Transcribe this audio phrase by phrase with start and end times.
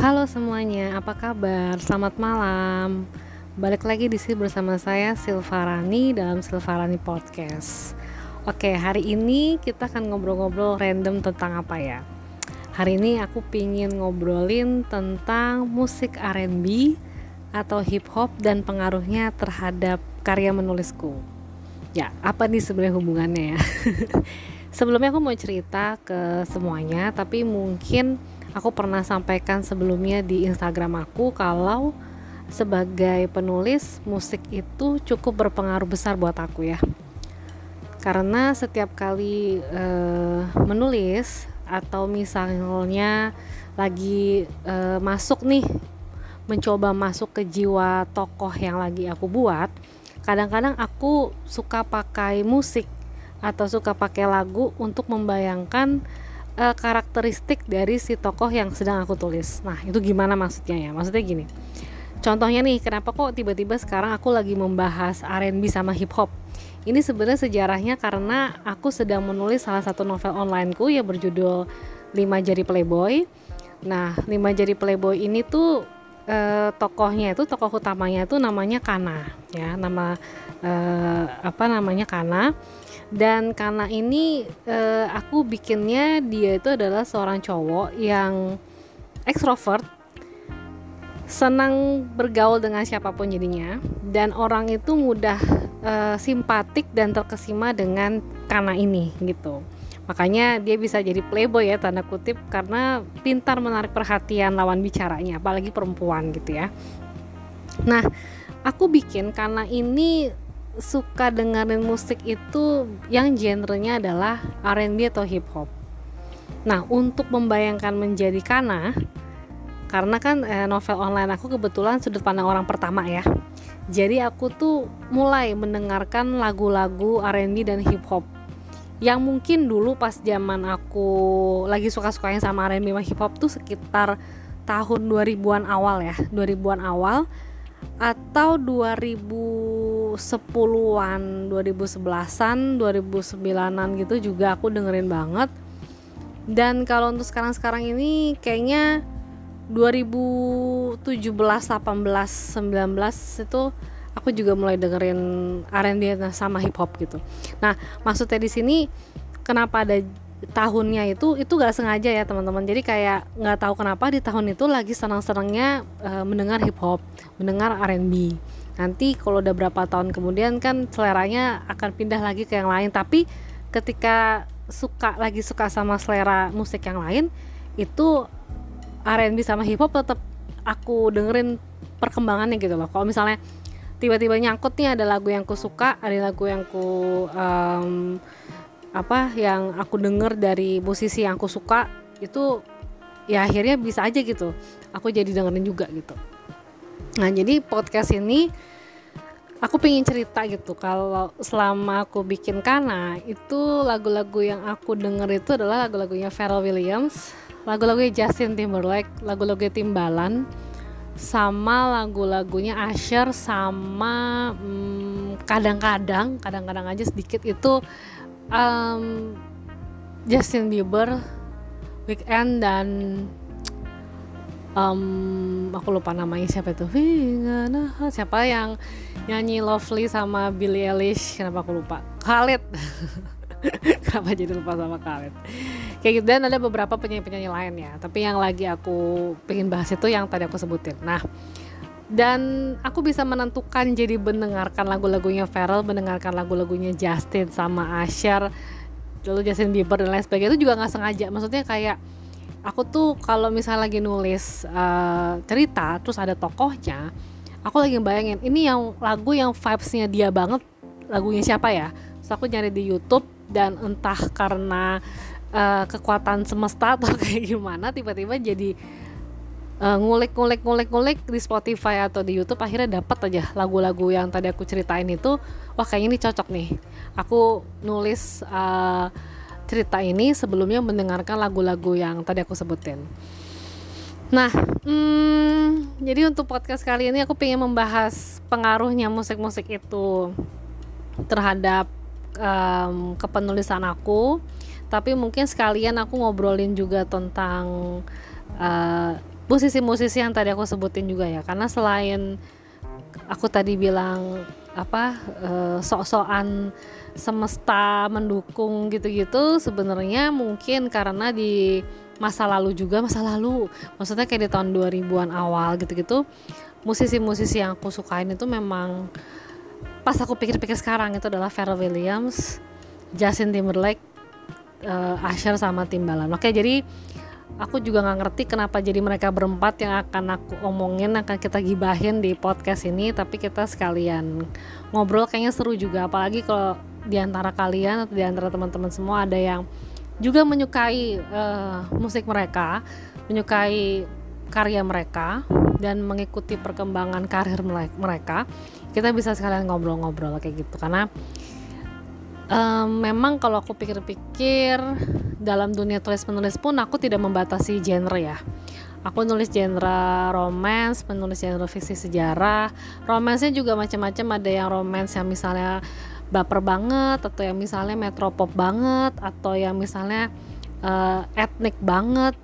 [0.00, 1.76] Halo semuanya, apa kabar?
[1.76, 3.04] Selamat malam.
[3.60, 7.92] Balik lagi di sini bersama saya Silvarani dalam Silvarani Podcast.
[8.48, 12.00] Oke, hari ini kita akan ngobrol-ngobrol random tentang apa ya?
[12.72, 16.96] Hari ini aku pingin ngobrolin tentang musik R&B
[17.52, 21.12] atau hip hop dan pengaruhnya terhadap karya menulisku.
[21.92, 23.60] Ya, apa nih sebenarnya hubungannya ya?
[24.80, 28.16] Sebelumnya aku mau cerita ke semuanya, tapi mungkin
[28.54, 31.94] aku pernah sampaikan sebelumnya di Instagram aku kalau
[32.50, 36.78] sebagai penulis musik itu cukup berpengaruh besar buat aku ya.
[38.00, 43.30] Karena setiap kali uh, menulis atau misalnya
[43.78, 45.62] lagi uh, masuk nih
[46.50, 49.70] mencoba masuk ke jiwa tokoh yang lagi aku buat
[50.26, 52.90] kadang-kadang aku suka pakai musik
[53.38, 56.02] atau suka pakai lagu untuk membayangkan
[56.56, 59.60] uh, karakteristik dari si tokoh yang sedang aku tulis.
[59.62, 60.90] Nah, itu gimana maksudnya ya?
[60.90, 61.44] Maksudnya gini.
[62.20, 66.28] Contohnya nih, kenapa kok tiba-tiba sekarang aku lagi membahas R&B sama hip hop?
[66.84, 71.64] Ini sebenarnya sejarahnya karena aku sedang menulis salah satu novel onlineku yang berjudul
[72.12, 73.24] Lima Jari Playboy.
[73.84, 75.84] Nah, Lima Jari Playboy ini tuh
[76.30, 80.14] eh, tokohnya itu tokoh utamanya itu namanya Kana ya, nama
[80.62, 82.54] eh, apa namanya Kana.
[83.10, 88.54] Dan karena ini uh, aku bikinnya dia itu adalah seorang cowok yang
[89.26, 89.82] ekstrovert
[91.30, 95.38] senang bergaul dengan siapa pun jadinya dan orang itu mudah
[95.82, 98.18] uh, simpatik dan terkesima dengan
[98.50, 99.62] karena ini gitu
[100.10, 105.70] makanya dia bisa jadi playboy ya tanda kutip karena pintar menarik perhatian lawan bicaranya apalagi
[105.70, 106.66] perempuan gitu ya
[107.86, 108.02] nah
[108.66, 110.34] aku bikin karena ini
[110.78, 115.68] suka dengerin musik itu yang genrenya adalah R&B atau hip hop.
[116.62, 118.94] Nah, untuk membayangkan menjadi Kana,
[119.90, 123.24] karena kan eh, novel online aku kebetulan sudut pandang orang pertama ya.
[123.90, 128.22] Jadi aku tuh mulai mendengarkan lagu-lagu R&B dan hip hop
[129.00, 131.08] yang mungkin dulu pas zaman aku
[131.64, 134.20] lagi suka-sukanya sama R&B sama hip hop tuh sekitar
[134.68, 137.24] tahun 2000-an awal ya, 2000-an awal
[137.96, 145.48] atau 2010-an, 2011-an, 2009-an gitu juga aku dengerin banget.
[146.44, 149.00] Dan kalau untuk sekarang-sekarang ini kayaknya
[149.72, 153.72] 2017, 18, 19 itu
[154.20, 155.20] aku juga mulai dengerin
[155.66, 157.16] R&B sama hip hop gitu.
[157.64, 158.76] Nah, maksudnya di sini
[159.40, 159.96] kenapa ada
[160.52, 162.64] tahunnya itu itu gak sengaja ya teman-teman.
[162.64, 167.00] Jadi kayak nggak tahu kenapa di tahun itu lagi senang-senangnya uh, mendengar hip hop
[167.36, 168.36] mendengar R&B
[168.80, 172.88] nanti kalau udah berapa tahun kemudian kan seleranya akan pindah lagi ke yang lain.
[172.88, 173.28] Tapi
[173.68, 177.28] ketika suka lagi suka sama selera musik yang lain
[177.76, 178.24] itu
[179.04, 180.16] R&B sama hip hop tetap
[180.64, 181.60] aku dengerin
[182.00, 182.88] perkembangannya gitu loh.
[182.88, 183.36] Kalau misalnya
[184.00, 188.16] tiba-tiba nyangkut nih ada lagu yang ku suka ada lagu yang ku um,
[188.90, 191.86] apa yang aku denger dari musisi yang aku suka
[192.18, 192.64] itu
[193.30, 194.56] ya akhirnya bisa aja gitu.
[194.90, 196.18] Aku jadi dengerin juga gitu.
[197.20, 198.50] Nah jadi podcast ini
[199.60, 205.50] aku pengen cerita gitu kalau selama aku bikin kana itu lagu-lagu yang aku denger itu
[205.60, 207.36] adalah lagu-lagunya Pharrell Williams
[207.68, 210.48] lagu-lagunya Justin Timberlake lagu-lagunya Timbalan
[211.18, 217.82] sama lagu-lagunya Asher sama hmm, kadang-kadang hmm, kadang-kadang aja sedikit itu
[218.50, 219.34] um,
[220.28, 221.18] Justin Bieber,
[222.04, 222.86] Weekend dan
[224.76, 226.84] um, aku lupa namanya siapa itu.
[228.12, 228.76] Siapa yang
[229.24, 231.40] nyanyi Lovely sama Billie Eilish?
[231.40, 232.04] Kenapa aku lupa?
[232.20, 232.60] Khalid.
[234.04, 235.32] Kenapa jadi lupa sama Khalid
[236.00, 240.08] kayak gitu dan ada beberapa penyanyi-penyanyi lain ya tapi yang lagi aku pengen bahas itu
[240.08, 241.20] yang tadi aku sebutin nah
[242.10, 248.50] dan aku bisa menentukan jadi mendengarkan lagu-lagunya Pharrell, mendengarkan lagu-lagunya Justin sama Asher,
[249.22, 251.30] lalu Justin Bieber dan lain sebagainya itu juga nggak sengaja.
[251.30, 252.02] Maksudnya kayak
[252.66, 257.14] aku tuh kalau misalnya lagi nulis uh, cerita terus ada tokohnya,
[257.62, 260.66] aku lagi bayangin ini yang lagu yang vibesnya dia banget,
[261.06, 261.94] lagunya siapa ya?
[262.18, 264.98] Terus aku nyari di YouTube dan entah karena
[265.50, 268.74] uh, kekuatan semesta atau kayak gimana tiba-tiba jadi
[269.80, 274.28] uh, ngulik ngulik ngulik ngulik di Spotify atau di YouTube akhirnya dapat aja lagu-lagu yang
[274.28, 275.40] tadi aku ceritain itu.
[275.74, 276.68] Wah kayaknya ini cocok nih.
[277.16, 279.08] Aku nulis uh,
[279.70, 282.98] cerita ini sebelumnya mendengarkan lagu-lagu yang tadi aku sebutin.
[284.30, 284.50] Nah,
[284.86, 290.30] hmm, jadi untuk podcast kali ini aku pengen membahas pengaruhnya musik-musik itu
[291.26, 291.90] terhadap
[292.38, 294.38] um, kepenulisan aku.
[294.90, 297.64] Tapi mungkin sekalian aku ngobrolin juga tentang
[298.58, 299.12] uh,
[299.46, 301.46] musisi-musisi yang tadi aku sebutin juga ya.
[301.46, 302.36] Karena selain
[303.30, 304.42] aku tadi bilang
[304.74, 306.70] apa uh, sok-sokan
[307.14, 311.82] semesta mendukung gitu-gitu sebenarnya mungkin karena di
[312.22, 313.66] masa lalu juga masa lalu
[313.98, 316.22] maksudnya kayak di tahun 2000-an awal gitu-gitu
[316.86, 319.10] musisi-musisi yang aku sukain itu memang
[320.00, 322.60] pas aku pikir-pikir sekarang itu adalah Pharrell Williams,
[323.12, 324.00] Justin Timberlake,
[324.84, 326.32] uh, Usher sama Timbaland.
[326.32, 326.84] Oke, jadi
[327.60, 332.24] aku juga nggak ngerti kenapa jadi mereka berempat yang akan aku omongin akan kita gibahin
[332.24, 334.48] di podcast ini tapi kita sekalian
[334.94, 339.36] ngobrol kayaknya seru juga apalagi kalau di antara kalian atau di antara teman-teman semua ada
[339.36, 339.68] yang
[340.20, 342.84] juga menyukai uh, musik mereka
[343.28, 344.04] menyukai
[344.52, 345.44] karya mereka
[345.80, 347.60] dan mengikuti perkembangan karir
[347.96, 348.44] mereka
[348.92, 351.08] kita bisa sekalian ngobrol-ngobrol kayak gitu karena
[352.50, 354.76] um, memang kalau aku pikir-pikir
[355.40, 358.36] dalam dunia tulis menulis pun aku tidak membatasi genre ya
[359.00, 362.68] aku nulis genre romance, penulis genre fiksi sejarah.
[363.08, 365.80] Romansnya juga macam-macam, ada yang romance yang misalnya
[366.30, 370.30] baper banget atau yang misalnya metropop banget atau yang misalnya
[370.84, 372.38] uh, etnik banget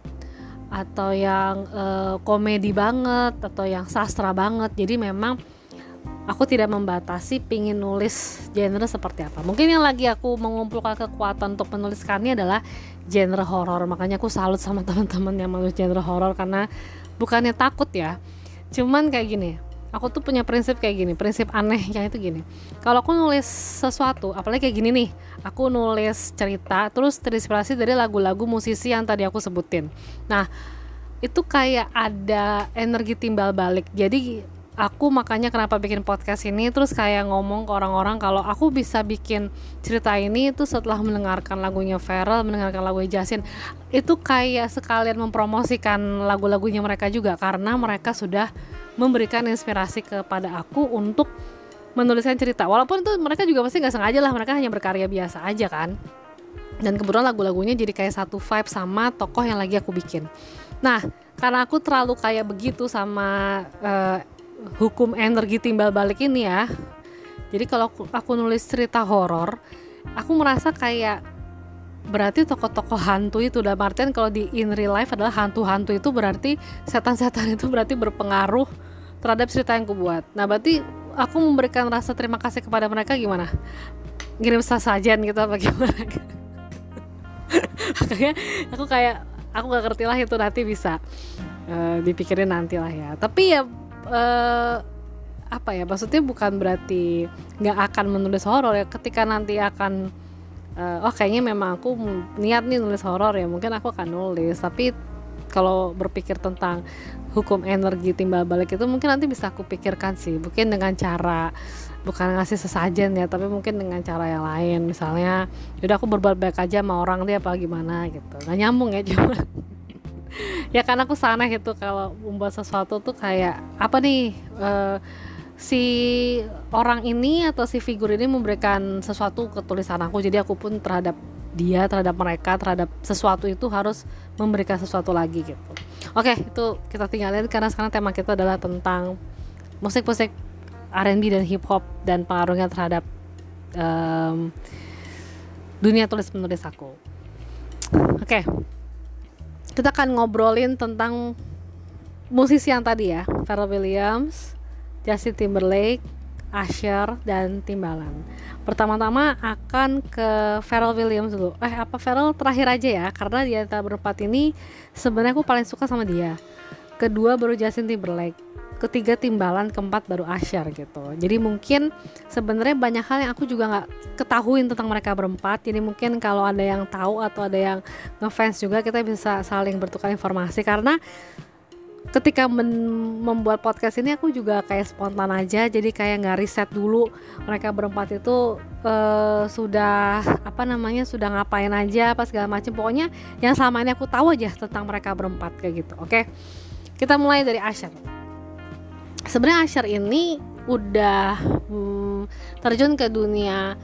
[0.66, 4.74] atau yang uh, komedi banget atau yang sastra banget.
[4.74, 5.38] Jadi memang
[6.26, 9.46] aku tidak membatasi pingin nulis genre seperti apa.
[9.46, 12.60] Mungkin yang lagi aku mengumpulkan kekuatan untuk menuliskannya adalah
[13.06, 13.86] genre horor.
[13.86, 16.66] Makanya aku salut sama teman-teman yang menulis genre horor karena
[17.16, 18.18] bukannya takut ya.
[18.74, 19.52] Cuman kayak gini
[19.94, 22.42] aku tuh punya prinsip kayak gini prinsip anehnya itu gini.
[22.82, 23.46] Kalau aku nulis
[23.80, 25.08] sesuatu apalagi kayak gini nih
[25.46, 29.88] aku nulis cerita terus terinspirasi dari lagu-lagu musisi yang tadi aku sebutin.
[30.28, 30.44] Nah
[31.24, 33.88] itu kayak ada energi timbal balik.
[33.96, 34.44] Jadi
[34.76, 39.48] aku makanya kenapa bikin podcast ini terus kayak ngomong ke orang-orang kalau aku bisa bikin
[39.80, 43.40] cerita ini itu setelah mendengarkan lagunya Feral, mendengarkan lagu Jasin.
[43.88, 48.52] Itu kayak sekalian mempromosikan lagu-lagunya mereka juga karena mereka sudah
[49.00, 51.32] memberikan inspirasi kepada aku untuk
[51.96, 52.68] menuliskan cerita.
[52.68, 55.96] Walaupun itu mereka juga pasti nggak sengaja lah mereka hanya berkarya biasa aja kan.
[56.76, 60.28] Dan kebetulan lagu-lagunya jadi kayak satu vibe sama tokoh yang lagi aku bikin.
[60.84, 61.00] Nah
[61.40, 64.20] karena aku terlalu kayak begitu sama uh,
[64.80, 66.68] hukum energi timbal balik ini ya.
[67.52, 69.62] Jadi kalau aku, aku nulis cerita horor
[70.14, 71.24] aku merasa kayak
[72.06, 76.54] berarti tokoh-tokoh hantu itu udah artian kalau di in real life adalah hantu-hantu itu berarti
[76.86, 78.68] setan-setan itu berarti berpengaruh
[79.18, 80.86] terhadap cerita yang aku buat nah berarti
[81.18, 83.50] aku memberikan rasa terima kasih kepada mereka gimana?
[84.36, 85.96] Ngirim sajian gitu apa gimana?
[87.98, 88.32] Makanya
[88.68, 89.24] aku kayak
[89.56, 91.00] aku gak ngerti lah itu nanti bisa
[91.72, 93.16] uh, dipikirin nanti lah ya.
[93.16, 93.64] Tapi ya
[94.06, 94.76] uh,
[95.46, 97.30] apa ya maksudnya bukan berarti
[97.62, 100.10] nggak akan menulis horor ya ketika nanti akan
[100.76, 101.96] uh, oh kayaknya memang aku
[102.38, 104.60] niat nih nulis horor ya mungkin aku akan nulis.
[104.60, 104.92] Tapi
[105.50, 106.84] kalau berpikir tentang
[107.32, 111.52] hukum energi timbal balik itu mungkin nanti bisa aku pikirkan sih mungkin dengan cara
[112.00, 114.80] bukan ngasih sesajen ya tapi mungkin dengan cara yang lain.
[114.86, 115.48] Misalnya
[115.80, 118.36] udah aku berbuat baik aja sama orang dia apa gimana gitu.
[118.46, 119.34] Nggak nyambung ya cuma
[120.74, 124.98] ya karena aku sana gitu kalau membuat sesuatu tuh kayak apa nih uh,
[125.56, 125.82] si
[126.68, 130.20] orang ini atau si figur ini memberikan sesuatu ke tulisan aku.
[130.20, 131.16] Jadi aku pun terhadap
[131.56, 134.04] dia terhadap mereka terhadap sesuatu itu harus
[134.36, 135.72] memberikan sesuatu lagi gitu.
[136.12, 139.16] Oke itu kita tinggalin karena sekarang tema kita adalah tentang
[139.80, 140.28] musik-musik
[140.92, 143.02] R&B dan hip hop dan pengaruhnya terhadap
[143.72, 144.52] um,
[145.80, 146.92] dunia tulis menulis aku.
[148.20, 148.44] Oke
[149.76, 151.36] kita akan ngobrolin tentang
[152.32, 154.56] musisi yang tadi ya Pharrell Williams,
[155.04, 156.00] Justin Timberlake,
[156.48, 158.24] Usher dan Timbaland.
[158.64, 161.52] Pertama-tama akan ke Pharrell Williams dulu.
[161.60, 164.56] Eh apa Pharrell terakhir aja ya karena di antara berempat ini
[164.96, 166.40] sebenarnya aku paling suka sama dia.
[166.96, 168.45] Kedua baru Justin Timberlake
[168.76, 171.16] ketiga timbalan keempat baru Asyar gitu.
[171.16, 171.88] Jadi mungkin
[172.28, 173.86] sebenarnya banyak hal yang aku juga nggak
[174.20, 175.64] ketahuin tentang mereka berempat.
[175.64, 177.78] Jadi mungkin kalau ada yang tahu atau ada yang
[178.20, 180.60] ngefans juga kita bisa saling bertukar informasi.
[180.60, 181.00] Karena
[182.14, 185.66] ketika membuat podcast ini aku juga kayak spontan aja.
[185.66, 187.08] Jadi kayak nggak riset dulu
[187.48, 193.08] mereka berempat itu uh, sudah apa namanya sudah ngapain aja apa segala macam pokoknya
[193.40, 195.94] yang selama ini aku tahu aja tentang mereka berempat kayak gitu.
[195.96, 196.10] Oke?
[196.10, 196.24] Okay?
[196.96, 198.15] kita mulai dari Asyar
[199.26, 201.38] sebenarnya Asher ini udah
[201.70, 202.26] hmm,
[202.62, 203.78] terjun ke dunia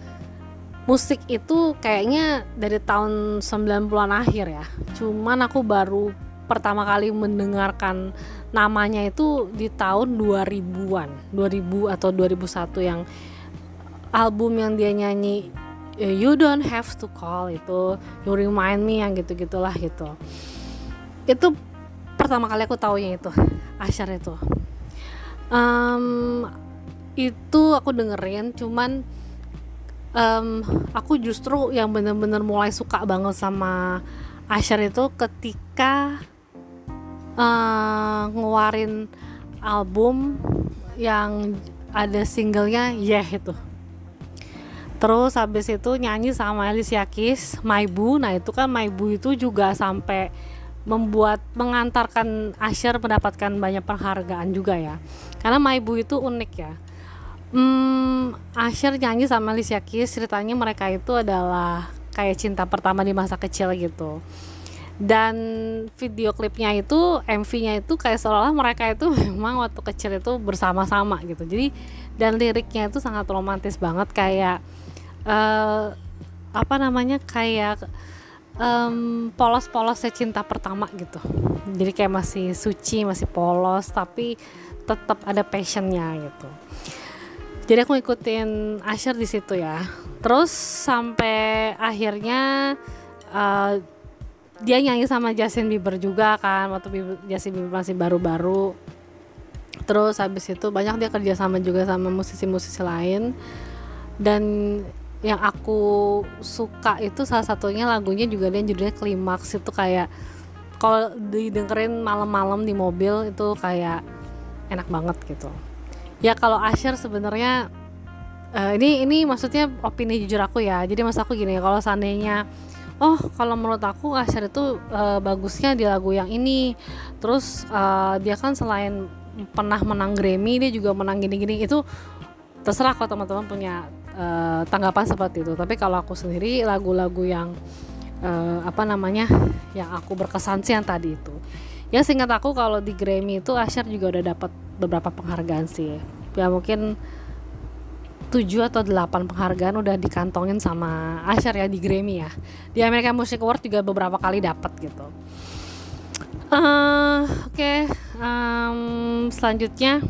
[0.82, 4.66] musik itu kayaknya dari tahun 90-an akhir ya.
[4.98, 6.10] Cuman aku baru
[6.50, 8.10] pertama kali mendengarkan
[8.50, 13.00] namanya itu di tahun 2000-an, 2000 atau 2001 yang
[14.10, 15.48] album yang dia nyanyi
[15.96, 17.94] You Don't Have to Call itu
[18.26, 20.18] You Remind Me yang gitu-gitulah gitu.
[21.30, 21.54] Itu
[22.18, 23.30] pertama kali aku taunya itu
[23.78, 24.34] Asyar itu
[25.52, 26.48] um,
[27.12, 29.04] itu aku dengerin cuman
[30.16, 30.64] um,
[30.96, 34.00] aku justru yang bener-bener mulai suka banget sama
[34.48, 36.20] Asyar itu ketika
[37.40, 39.08] uh, ngeluarin
[39.64, 40.36] album
[41.00, 41.56] yang
[41.94, 43.54] ada singlenya Yeah itu.
[45.00, 48.20] Terus habis itu nyanyi sama Alicia Keys My Boo.
[48.20, 50.30] Nah itu kan My Boo itu juga sampai
[50.82, 54.98] membuat mengantarkan Asher mendapatkan banyak penghargaan juga ya.
[55.38, 56.72] Karena Boo itu unik ya.
[57.52, 63.38] Hmm, Asher nyanyi sama Alicia Keys ceritanya mereka itu adalah kayak cinta pertama di masa
[63.38, 64.18] kecil gitu.
[65.02, 65.34] Dan
[65.98, 71.46] video klipnya itu MV-nya itu kayak seolah mereka itu memang waktu kecil itu bersama-sama gitu.
[71.46, 71.70] Jadi
[72.18, 74.58] dan liriknya itu sangat romantis banget kayak
[75.24, 75.94] uh,
[76.52, 77.88] apa namanya kayak
[78.62, 81.18] um, polos-polosnya cinta pertama gitu.
[81.74, 84.38] Jadi kayak masih suci masih polos tapi
[84.86, 86.48] tetap ada passionnya gitu.
[87.66, 89.82] Jadi aku ikutin Asher di situ ya.
[90.22, 90.50] Terus
[90.86, 92.74] sampai akhirnya
[93.30, 93.78] uh,
[94.62, 98.74] dia nyanyi sama Justin Bieber juga kan waktu Justin Bieber masih baru-baru.
[99.82, 103.34] Terus habis itu banyak dia kerja sama juga sama musisi-musisi lain.
[104.20, 104.42] Dan
[105.22, 110.10] yang aku suka itu salah satunya lagunya juga dia judulnya klimaks itu kayak
[110.82, 114.02] kalau didengerin malam-malam di mobil itu kayak
[114.66, 115.46] enak banget gitu.
[116.18, 117.70] Ya kalau Asher sebenarnya
[118.50, 120.82] uh, ini ini maksudnya opini jujur aku ya.
[120.82, 122.50] Jadi mas aku gini kalau seandainya
[122.98, 126.74] oh kalau menurut aku Asher itu uh, bagusnya di lagu yang ini.
[127.22, 129.06] Terus uh, dia kan selain
[129.54, 131.62] pernah menang Grammy dia juga menang gini-gini.
[131.62, 131.86] Itu
[132.66, 135.52] terserah kalau teman-teman punya uh, tanggapan seperti itu.
[135.56, 137.52] Tapi kalau aku sendiri lagu-lagu yang
[138.22, 139.28] uh, apa namanya
[139.76, 141.34] yang aku berkesan sih yang tadi itu.
[141.92, 144.50] Ya singkat aku kalau di Grammy itu Asher juga udah dapat
[144.80, 146.00] beberapa penghargaan sih.
[146.32, 146.96] Ya mungkin
[148.32, 152.32] 7 atau 8 penghargaan udah dikantongin sama Asher ya di Grammy ya.
[152.72, 155.04] Di American Music Award juga beberapa kali dapat gitu.
[156.52, 157.88] Uh, oke okay.
[158.20, 160.04] um, selanjutnya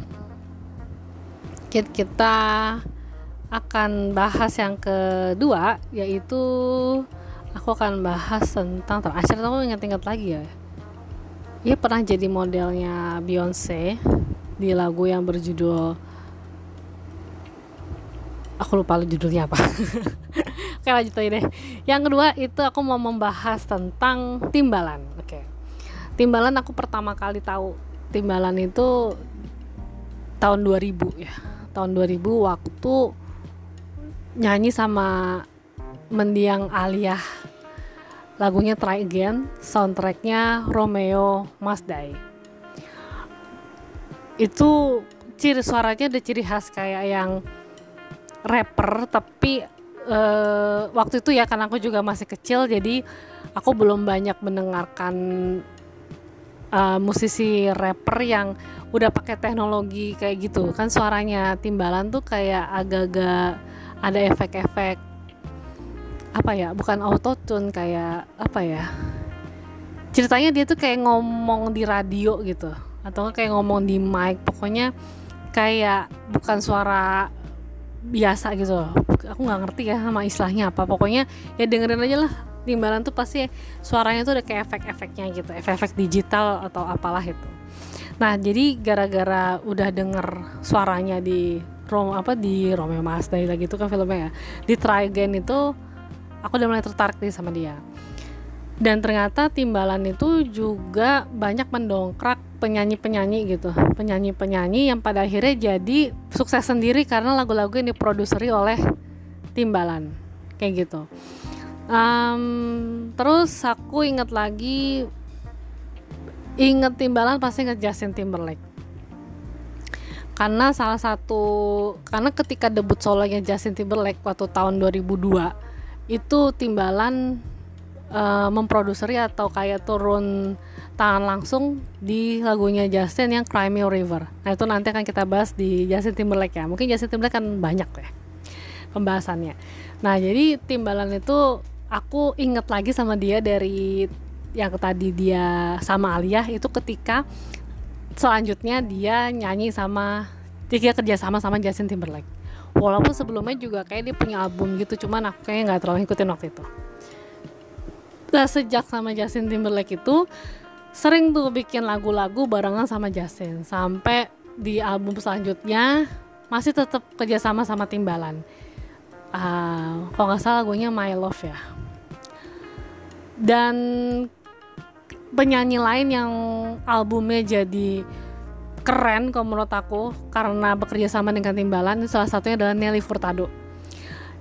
[1.70, 2.34] kita
[3.52, 6.40] akan bahas yang kedua yaitu
[7.52, 10.44] aku akan bahas tentang terakhir aku ingat-ingat lagi ya.
[11.60, 14.00] Dia pernah jadi modelnya Beyonce
[14.56, 15.94] di lagu yang berjudul
[18.56, 19.60] aku lupa judulnya apa.
[20.80, 21.44] Oke lanjut aja deh.
[21.84, 25.38] Yang kedua itu aku mau membahas tentang timbalan oke.
[26.18, 27.78] Timbalan aku pertama kali tahu
[28.10, 29.14] timbalan itu
[30.42, 31.30] tahun 2000 ya.
[31.70, 32.94] Tahun 2000 waktu
[34.36, 35.40] nyanyi sama
[36.12, 37.20] mendiang Aliyah.
[38.40, 42.32] Lagunya Try Again soundtracknya Romeo Masdai
[44.40, 45.00] itu
[45.36, 47.30] ciri suaranya ada ciri khas kayak yang
[48.42, 49.62] rapper tapi
[50.08, 53.06] uh, waktu itu ya karena aku juga masih kecil jadi
[53.52, 55.14] aku belum banyak mendengarkan
[56.72, 58.58] uh, musisi rapper yang
[58.92, 60.68] udah pakai teknologi kayak gitu.
[60.76, 63.56] Kan suaranya timbalan tuh kayak agak-agak
[64.02, 64.98] ada efek-efek
[66.32, 68.84] apa ya bukan auto tune kayak apa ya
[70.12, 74.92] ceritanya dia tuh kayak ngomong di radio gitu atau kayak ngomong di mic pokoknya
[75.52, 77.28] kayak bukan suara
[78.02, 78.74] biasa gitu.
[79.30, 82.32] Aku nggak ngerti ya sama istilahnya apa pokoknya ya dengerin aja lah
[82.66, 83.46] timbalan tuh pasti
[83.82, 87.48] suaranya tuh udah kayak efek-efeknya gitu efek-efek digital atau apalah itu.
[88.18, 90.26] Nah jadi gara-gara udah denger
[90.62, 91.58] suaranya di
[91.92, 94.30] Rom apa di Romeo Mazda lagi itu kan filmnya ya.
[94.64, 95.76] Di Try Again itu
[96.40, 97.76] aku udah mulai tertarik nih sama dia.
[98.80, 103.70] Dan ternyata Timbalan itu juga banyak mendongkrak penyanyi-penyanyi gitu.
[103.70, 108.80] Penyanyi-penyanyi yang pada akhirnya jadi sukses sendiri karena lagu-lagu yang diproduseri oleh
[109.52, 110.10] Timbalan.
[110.56, 111.04] Kayak gitu.
[111.86, 115.04] Um, terus aku inget lagi
[116.56, 118.71] inget Timbalan pasti inget Justin Timberlake
[120.32, 121.42] karena salah satu
[122.08, 127.38] karena ketika debut solonya Justin Timberlake waktu tahun 2002 itu Timbalan
[128.12, 130.56] uh, memproduseri atau kayak turun
[130.96, 134.28] tangan langsung di lagunya Justin yang Cry Me River.
[134.44, 136.68] Nah itu nanti akan kita bahas di Justin Timberlake ya.
[136.68, 138.08] Mungkin Justin Timberlake kan banyak ya
[138.92, 139.54] pembahasannya.
[140.04, 144.08] Nah jadi Timbalan itu aku inget lagi sama dia dari
[144.52, 147.24] yang tadi dia sama Alia itu ketika
[148.16, 150.28] selanjutnya dia nyanyi sama
[150.72, 152.28] dia kerja sama sama Justin Timberlake.
[152.72, 156.46] Walaupun sebelumnya juga kayak dia punya album gitu cuman aku kayaknya nggak terlalu ngikutin waktu
[156.48, 156.64] itu.
[158.32, 160.24] Nah sejak sama Justin Timberlake itu
[160.96, 163.60] sering tuh bikin lagu-lagu barengan sama Justin.
[163.64, 166.08] Sampai di album selanjutnya
[166.48, 168.44] masih tetap kerjasama sama Timbalan
[169.32, 171.58] uh, kalau nggak salah lagunya My Love ya.
[173.40, 173.74] Dan
[175.32, 176.30] penyanyi lain yang
[176.84, 178.04] albumnya jadi
[178.82, 183.46] keren kalau menurut aku karena bekerja sama dengan Timbalan salah satunya adalah Nelly Furtado.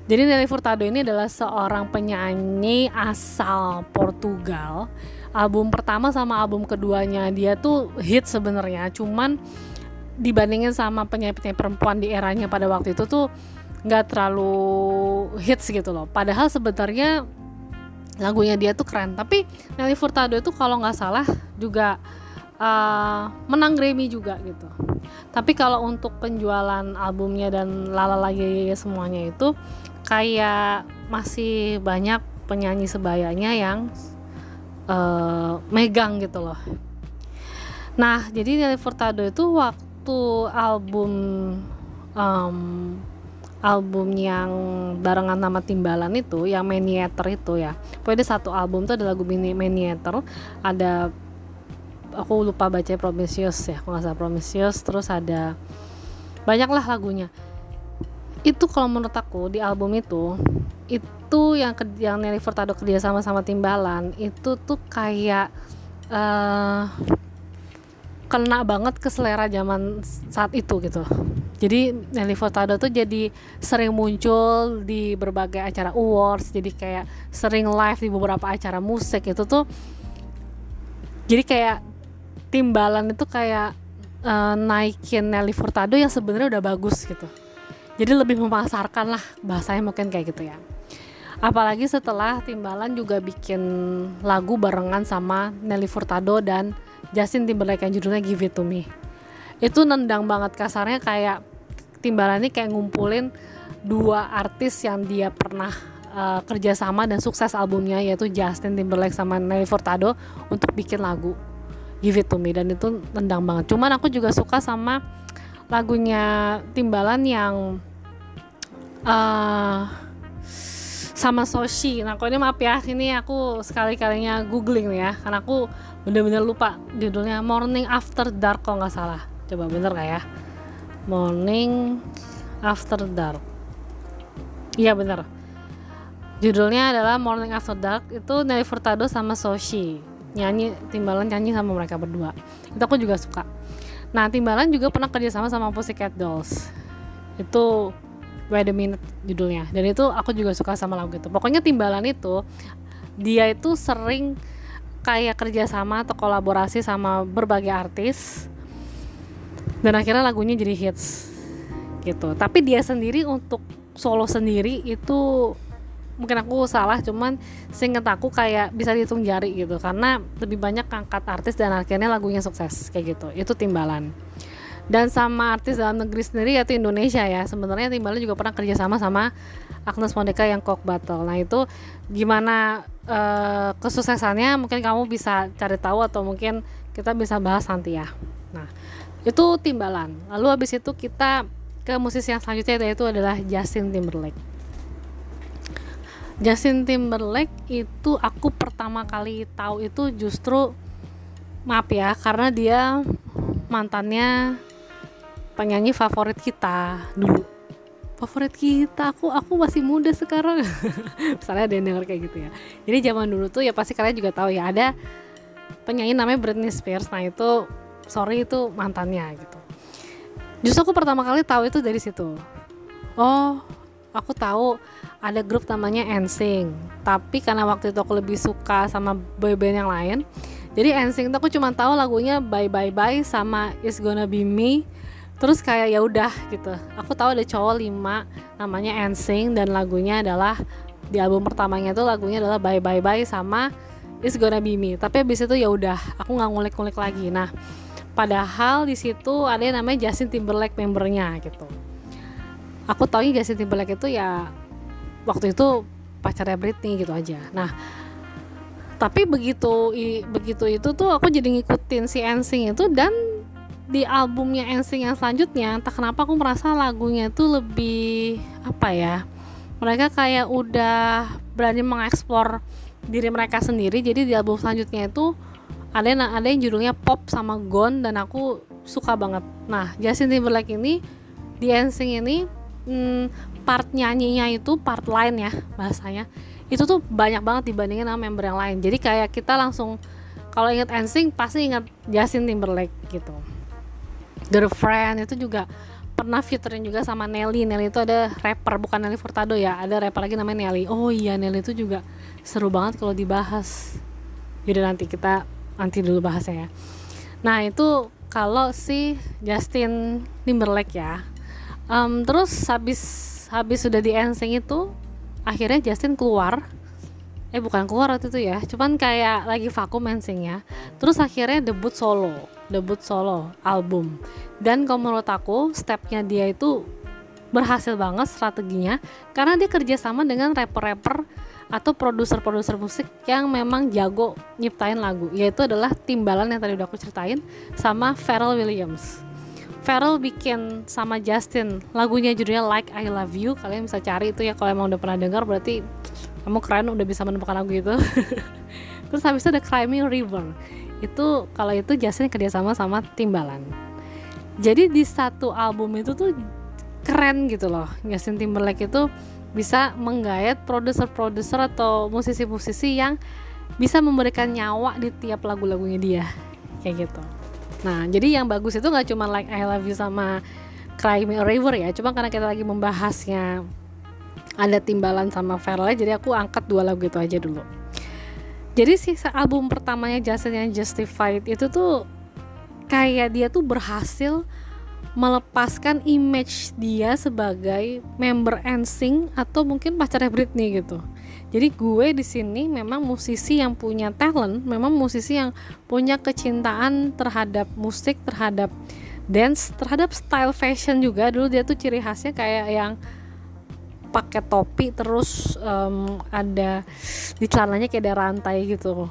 [0.10, 4.90] Jadi Nelly Furtado ini adalah seorang penyanyi asal Portugal.
[5.32, 9.40] Album pertama sama album keduanya dia tuh hit sebenarnya cuman
[10.20, 13.32] dibandingin sama penyanyi-penyanyi perempuan di eranya pada waktu itu tuh
[13.88, 14.54] nggak terlalu
[15.40, 16.06] hits gitu loh.
[16.10, 17.24] Padahal sebenarnya
[18.22, 19.18] lagunya dia tuh keren.
[19.18, 19.44] Tapi
[19.76, 21.26] Nelly Furtado itu kalau nggak salah
[21.58, 21.98] juga
[22.62, 24.70] uh, menang Grammy juga gitu.
[25.34, 29.58] Tapi kalau untuk penjualan albumnya dan lala lagi semuanya itu
[30.06, 33.90] kayak masih banyak penyanyi sebayanya yang
[34.86, 36.60] uh, megang gitu loh.
[37.98, 40.20] Nah jadi Nelly Furtado itu waktu
[40.54, 41.12] album
[42.16, 42.58] um,
[43.62, 44.50] album yang
[45.00, 47.78] barengan nama Timbalan itu yang Maniater itu ya.
[48.02, 50.26] Pokoknya satu album tuh ada lagu mini Maniater
[50.66, 51.14] ada
[52.12, 55.56] aku lupa baca Prometheus ya kalau nggak salah Prometheus terus ada
[56.44, 57.30] banyak lah lagunya.
[58.42, 60.36] Itu kalau menurut aku di album itu
[60.90, 65.54] itu yang yang Nelly Furtado kerja sama sama Timbalan itu tuh kayak
[66.12, 66.92] uh,
[68.32, 70.00] kena banget ke selera zaman
[70.32, 71.04] saat itu gitu.
[71.60, 73.28] Jadi Nelly Furtado tuh jadi
[73.60, 79.28] sering muncul di berbagai acara awards jadi kayak sering live di beberapa acara musik.
[79.28, 79.68] Itu tuh
[81.28, 81.78] jadi kayak
[82.50, 83.76] timbalan itu kayak
[84.24, 87.28] uh, naikin Nelly Furtado yang sebenarnya udah bagus gitu.
[88.00, 90.56] Jadi lebih memasarkan lah bahasanya mungkin kayak gitu ya.
[91.44, 93.62] Apalagi setelah timbalan juga bikin
[94.24, 96.74] lagu barengan sama Nelly Furtado dan
[97.12, 98.88] Justin Timberlake yang judulnya Give It To Me.
[99.62, 101.46] Itu nendang banget kasarnya kayak
[102.02, 103.30] Timbalan ini kayak ngumpulin
[103.86, 105.70] dua artis yang dia pernah
[106.18, 110.18] uh, kerjasama dan sukses albumnya yaitu Justin Timberlake sama Nelly Furtado
[110.50, 111.38] untuk bikin lagu
[112.02, 112.58] Give It To Me.
[112.58, 113.70] Dan itu nendang banget.
[113.70, 115.06] Cuman aku juga suka sama
[115.70, 117.78] lagunya Timbalan yang
[119.06, 120.01] uh,
[121.22, 122.02] sama Soshi.
[122.02, 125.70] Nah, kalau ini maaf ya, ini aku sekali-kalinya googling ya, karena aku
[126.02, 129.22] bener-bener lupa judulnya Morning After Dark kalau nggak salah.
[129.46, 130.22] Coba bener nggak ya?
[131.06, 132.02] Morning
[132.66, 133.38] After Dark.
[134.82, 135.22] Iya bener.
[136.42, 138.10] Judulnya adalah Morning After Dark.
[138.10, 142.32] Itu Nelly Furtado sama Soshi nyanyi timbalan nyanyi sama mereka berdua.
[142.72, 143.44] Itu aku juga suka.
[144.12, 146.72] Nah, timbalan juga pernah kerja sama sama Pussycat Dolls.
[147.40, 147.96] Itu
[148.52, 149.72] Wait a Minute judulnya.
[149.72, 151.32] Dan itu aku juga suka sama lagu itu.
[151.32, 152.44] Pokoknya timbalan itu
[153.16, 154.36] dia itu sering
[155.02, 158.52] kayak kerjasama atau kolaborasi sama berbagai artis.
[159.80, 161.32] Dan akhirnya lagunya jadi hits
[162.04, 162.36] gitu.
[162.36, 163.64] Tapi dia sendiri untuk
[163.96, 165.52] solo sendiri itu
[166.20, 167.42] mungkin aku salah cuman
[167.74, 169.80] seinget aku kayak bisa dihitung jari gitu.
[169.80, 173.28] Karena lebih banyak angkat artis dan akhirnya lagunya sukses kayak gitu.
[173.32, 174.12] Itu timbalan
[174.92, 177.48] dan sama artis dalam negeri sendiri yaitu Indonesia ya.
[177.48, 179.32] Sebenarnya Timbalan juga pernah kerja sama sama
[179.88, 181.24] Agnes Monica yang Cock Battle.
[181.24, 181.64] Nah itu
[182.12, 184.60] gimana uh, kesuksesannya?
[184.60, 186.60] Mungkin kamu bisa cari tahu atau mungkin
[186.92, 188.12] kita bisa bahas nanti ya.
[188.52, 188.68] Nah
[189.24, 190.12] itu Timbalan.
[190.28, 191.48] Lalu habis itu kita
[191.88, 194.38] ke musisi yang selanjutnya yaitu adalah Justin Timberlake.
[196.44, 200.76] Justin Timberlake itu aku pertama kali tahu itu justru
[201.64, 202.82] maaf ya karena dia
[203.70, 204.60] mantannya
[205.54, 207.44] penyanyi favorit kita dulu.
[208.22, 210.62] Favorit kita aku aku masih muda sekarang.
[211.40, 212.50] Misalnya ada yang denger kayak gitu ya.
[212.86, 214.94] Jadi zaman dulu tuh ya pasti kalian juga tahu ya ada
[215.84, 217.10] penyanyi namanya Britney Spears.
[217.10, 217.66] Nah itu
[218.06, 219.60] sorry itu mantannya gitu.
[220.62, 222.38] Justru aku pertama kali tahu itu dari situ.
[223.18, 223.60] Oh
[224.12, 224.76] aku tahu
[225.24, 230.18] ada grup namanya NSYNC tapi karena waktu itu aku lebih suka sama boyband yang lain
[230.76, 234.84] jadi NSYNC itu aku cuma tahu lagunya Bye Bye Bye sama It's Gonna Be Me
[235.42, 236.70] terus kayak ya udah gitu.
[237.02, 238.30] Aku tahu ada cowok lima
[238.62, 240.54] namanya Ensing dan lagunya adalah
[241.10, 243.74] di album pertamanya tuh lagunya adalah Bye Bye Bye sama
[244.22, 245.02] It's Gonna Be Me.
[245.02, 247.34] Tapi abis itu ya udah aku nggak ngulik-ngulik lagi.
[247.34, 247.50] Nah
[248.14, 251.66] padahal di situ ada yang namanya Justin Timberlake membernya gitu.
[252.86, 254.46] Aku tahu Justin Timberlake itu ya
[255.26, 255.82] waktu itu
[256.22, 257.42] pacarnya Britney gitu aja.
[257.50, 257.74] Nah
[259.02, 259.90] tapi begitu
[260.30, 263.10] begitu itu tuh aku jadi ngikutin si Ensing itu dan
[263.92, 269.16] di albumnya NSYNC yang selanjutnya entah kenapa aku merasa lagunya itu lebih apa ya
[269.84, 271.28] mereka kayak udah
[271.58, 272.64] berani mengeksplor
[273.10, 274.00] diri mereka sendiri.
[274.00, 275.34] Jadi di album selanjutnya itu
[275.92, 279.44] ada yang ada yang judulnya pop sama gone dan aku suka banget.
[279.68, 281.04] Nah Justin Timberlake ini
[281.60, 282.38] di NSYNC ini
[282.88, 283.24] hmm,
[283.68, 286.26] part nyanyinya itu part lain ya bahasanya
[286.72, 288.78] itu tuh banyak banget dibandingin sama member yang lain.
[288.80, 290.00] Jadi kayak kita langsung
[290.54, 293.34] kalau inget NSYNC pasti ingat Justin Timberlake gitu
[294.50, 295.70] Girlfriend itu juga
[296.22, 297.66] pernah featuring juga sama Nelly.
[297.66, 299.82] Nelly itu ada rapper bukan Nelly Furtado ya.
[299.82, 300.86] Ada rapper lagi namanya Nelly.
[300.86, 302.06] Oh iya Nelly itu juga
[302.46, 303.98] seru banget kalau dibahas.
[304.66, 305.46] Jadi nanti kita
[305.78, 306.68] nanti dulu bahasnya ya.
[307.42, 311.26] Nah itu kalau si Justin Timberlake ya.
[311.90, 313.02] Um, terus habis
[313.52, 314.94] habis sudah di NSYNC itu
[315.44, 316.70] akhirnya Justin keluar.
[317.52, 318.62] Eh bukan keluar waktu itu ya.
[318.64, 320.58] Cuman kayak lagi vakum NSYNC ya
[321.02, 324.18] terus akhirnya debut solo debut solo album.
[324.58, 326.88] Dan kalau menurut aku stepnya dia itu
[327.52, 328.96] berhasil banget strateginya
[329.36, 331.28] karena dia kerjasama dengan rapper-rapper
[331.72, 337.00] atau produser-produser musik yang memang jago nyiptain lagu yaitu adalah Timbalan yang tadi udah aku
[337.00, 337.40] ceritain
[337.76, 339.24] sama Pharrell Williams.
[339.82, 343.58] Pharrell bikin sama Justin lagunya judulnya Like I Love You.
[343.58, 345.82] Kalian bisa cari itu ya kalau emang udah pernah dengar berarti
[346.46, 347.96] kamu keren udah bisa menemukan lagu itu.
[349.10, 350.46] Terus habis itu ada Climbing River
[351.02, 353.66] itu kalau itu Justin kerjasama sama Timbalan
[354.62, 356.38] jadi di satu album itu tuh
[357.02, 359.10] keren gitu loh Justin Timberlake itu
[359.52, 363.20] bisa menggayat produser-produser atau musisi-musisi yang
[363.76, 366.26] bisa memberikan nyawa di tiap lagu-lagunya dia
[366.84, 367.22] kayak gitu.
[367.84, 370.40] Nah jadi yang bagus itu nggak cuma like I Love You sama
[371.02, 373.66] Cry Me a River ya cuma karena kita lagi membahasnya
[374.60, 377.64] ada timbalan sama Pharrell jadi aku angkat dua lagu itu aja dulu
[378.72, 382.08] jadi sih album pertamanya Justin yang Justified itu tuh
[382.88, 384.44] kayak dia tuh berhasil
[385.12, 391.04] melepaskan image dia sebagai member NSYNC atau mungkin pacarnya Britney gitu.
[391.52, 395.52] Jadi gue di sini memang musisi yang punya talent, memang musisi yang
[395.92, 398.72] punya kecintaan terhadap musik, terhadap
[399.28, 401.28] dance, terhadap style fashion juga.
[401.28, 402.92] Dulu dia tuh ciri khasnya kayak yang
[404.12, 406.84] pakai topi terus um, ada
[407.40, 409.08] di celananya kayak ada rantai gitu.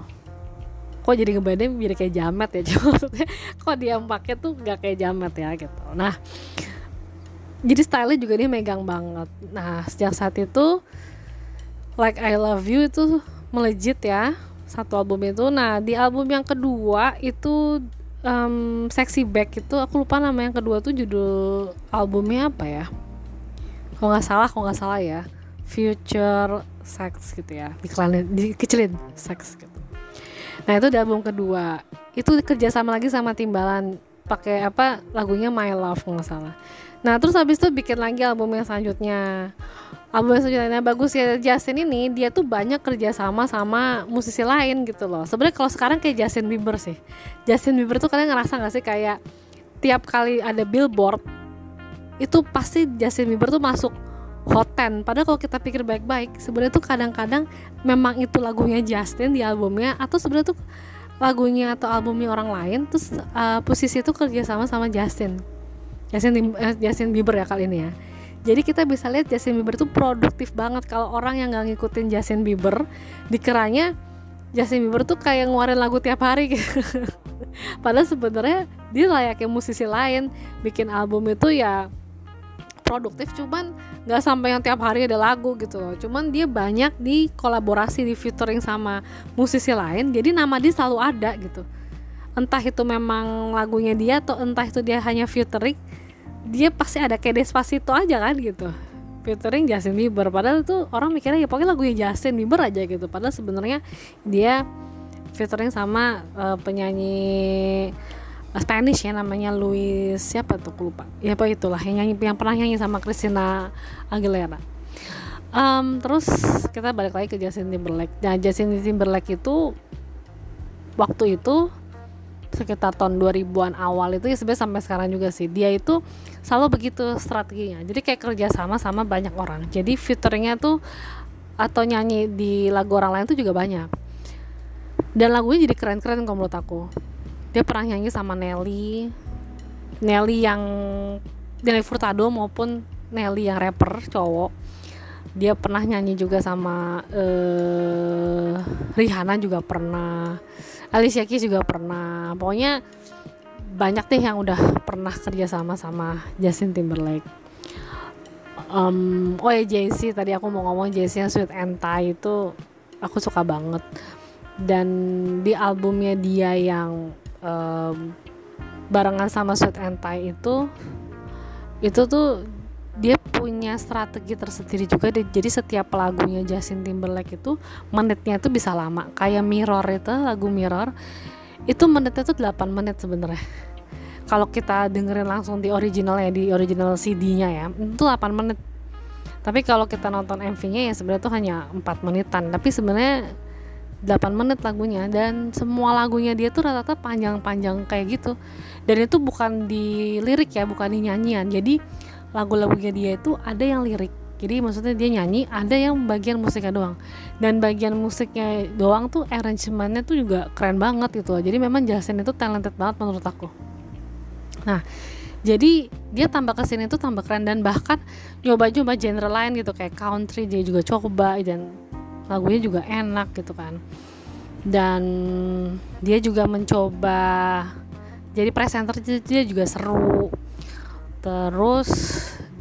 [1.00, 2.62] Kok jadi ngebayangin jadi kayak jamet ya?
[2.76, 5.84] Cuma maksudnya kok dia pakai tuh gak kayak jamet ya gitu.
[5.96, 6.14] Nah
[7.60, 9.28] jadi stylenya juga dia megang banget.
[9.50, 10.84] Nah sejak saat itu
[11.96, 14.36] like I love you itu melejit ya
[14.68, 15.48] satu album itu.
[15.48, 17.80] Nah di album yang kedua itu
[18.24, 22.86] um, sexy back itu aku lupa nama yang kedua tuh judul albumnya apa ya
[24.00, 25.20] kalau nggak salah kalau nggak salah ya
[25.68, 29.78] future sex gitu ya dikelanin dikecilin sex gitu.
[30.64, 31.84] Nah itu di album kedua.
[32.16, 36.56] Itu kerja sama lagi sama timbalan pakai apa lagunya My Love nggak salah.
[37.04, 39.52] Nah terus habis itu bikin lagi album yang selanjutnya.
[40.10, 44.82] Album yang selanjutnya bagus ya Justin ini dia tuh banyak kerja sama sama musisi lain
[44.88, 45.22] gitu loh.
[45.28, 46.98] Sebenarnya kalau sekarang kayak Justin Bieber sih.
[47.46, 49.22] Justin Bieber tuh kalian ngerasa nggak sih kayak
[49.78, 51.39] tiap kali ada billboard
[52.20, 53.92] itu pasti Justin Bieber tuh masuk
[54.48, 57.44] hot 10 padahal kalau kita pikir baik-baik sebenarnya tuh kadang-kadang
[57.84, 60.58] memang itu lagunya Justin di albumnya atau sebenarnya tuh
[61.20, 65.36] lagunya atau albumnya orang lain terus uh, posisi itu kerja sama Justin.
[66.08, 67.92] Justin uh, Justin Bieber ya kali ini ya.
[68.40, 70.88] Jadi kita bisa lihat Justin Bieber itu produktif banget.
[70.88, 72.88] Kalau orang yang nggak ngikutin Justin Bieber
[73.28, 73.92] dikiranya
[74.56, 76.80] Justin Bieber tuh kayak ngeluarin lagu tiap hari gitu.
[77.84, 80.32] Padahal sebenarnya dia layaknya musisi lain
[80.64, 81.92] bikin album itu ya
[82.90, 83.70] produktif cuman
[84.02, 85.94] nggak sampai yang tiap hari ada lagu gitu loh.
[85.94, 89.06] Cuman dia banyak di kolaborasi di featuring sama
[89.38, 91.62] musisi lain jadi nama dia selalu ada gitu.
[92.34, 95.78] Entah itu memang lagunya dia atau entah itu dia hanya featuring
[96.50, 98.66] dia pasti ada kayak Despacito aja kan gitu.
[99.22, 100.26] Featuring Justin Bieber.
[100.34, 103.06] Padahal itu orang mikirnya ya pokoknya lagunya Justin Bieber aja gitu.
[103.06, 103.78] Padahal sebenarnya
[104.26, 104.66] dia
[105.36, 107.92] featuring sama uh, penyanyi
[108.58, 111.06] Spanish ya namanya Luis siapa tuh aku lupa.
[111.22, 113.70] Ya apa itulah yang nyanyi yang pernah nyanyi sama Christina
[114.10, 114.58] Aguilera.
[115.54, 116.26] Um, terus
[116.74, 118.10] kita balik lagi ke Justin Timberlake.
[118.22, 119.74] Nah Justin Timberlake itu
[120.98, 121.70] waktu itu
[122.50, 126.02] sekitar tahun 2000-an awal itu ya sebenarnya sampai sekarang juga sih dia itu
[126.42, 127.86] selalu begitu strateginya.
[127.86, 129.70] Jadi kayak kerja sama sama banyak orang.
[129.70, 130.82] Jadi featuringnya tuh
[131.54, 133.86] atau nyanyi di lagu orang lain tuh juga banyak.
[135.14, 136.80] Dan lagunya jadi keren-keren kalau menurut aku
[137.50, 139.10] dia pernah nyanyi sama Nelly.
[140.00, 140.62] Nelly yang
[141.60, 144.50] Nelly Furtado maupun Nelly yang rapper cowok.
[145.30, 148.54] Dia pernah nyanyi juga sama uh,
[148.98, 150.38] Rihanna juga pernah.
[150.90, 152.34] Alicia Keys juga pernah.
[152.34, 152.82] Pokoknya
[153.78, 157.26] banyak deh yang udah pernah kerja sama sama Justin Timberlake.
[158.70, 160.18] Um, oh ya Jay-Z.
[160.18, 162.54] Tadi aku mau ngomong Jay-Z yang Sweet and Tie itu
[162.98, 163.82] aku suka banget.
[164.58, 164.88] Dan
[165.46, 168.12] di albumnya dia yang um,
[168.90, 170.66] barengan sama Sweet and Tie itu
[171.80, 172.44] itu tuh
[173.00, 177.56] dia punya strategi tersendiri juga jadi setiap lagunya Justin Timberlake itu
[177.88, 179.08] menitnya itu bisa lama.
[179.16, 180.92] Kayak Mirror itu lagu Mirror
[181.64, 183.40] itu menitnya itu 8 menit sebenarnya.
[184.30, 188.60] Kalau kita dengerin langsung di original ya di original CD-nya ya itu 8 menit.
[189.40, 192.52] Tapi kalau kita nonton MV-nya ya sebenarnya itu hanya 4 menitan.
[192.52, 193.32] Tapi sebenarnya
[194.00, 198.32] 8 menit lagunya dan semua lagunya dia tuh rata-rata panjang-panjang kayak gitu.
[198.88, 201.52] Dan itu bukan di lirik ya bukan di nyanyian.
[201.52, 201.76] Jadi
[202.32, 204.12] lagu-lagunya dia itu ada yang lirik.
[204.40, 206.96] Jadi maksudnya dia nyanyi ada yang bagian musiknya doang.
[207.36, 211.42] Dan bagian musiknya doang tuh arrangementnya tuh juga keren banget gitu loh.
[211.44, 213.52] Jadi memang Justin itu talented banget menurut aku.
[214.64, 214.80] Nah
[215.44, 217.44] jadi dia tambah ke sini tuh tambah keren.
[217.44, 218.00] Dan bahkan
[218.40, 221.68] nyoba-nyoba genre lain gitu kayak country dia juga coba dan
[222.30, 223.82] lagunya juga enak gitu kan.
[224.62, 225.02] Dan
[225.98, 227.20] dia juga mencoba
[228.30, 230.30] jadi presenter dia juga seru.
[231.18, 231.90] Terus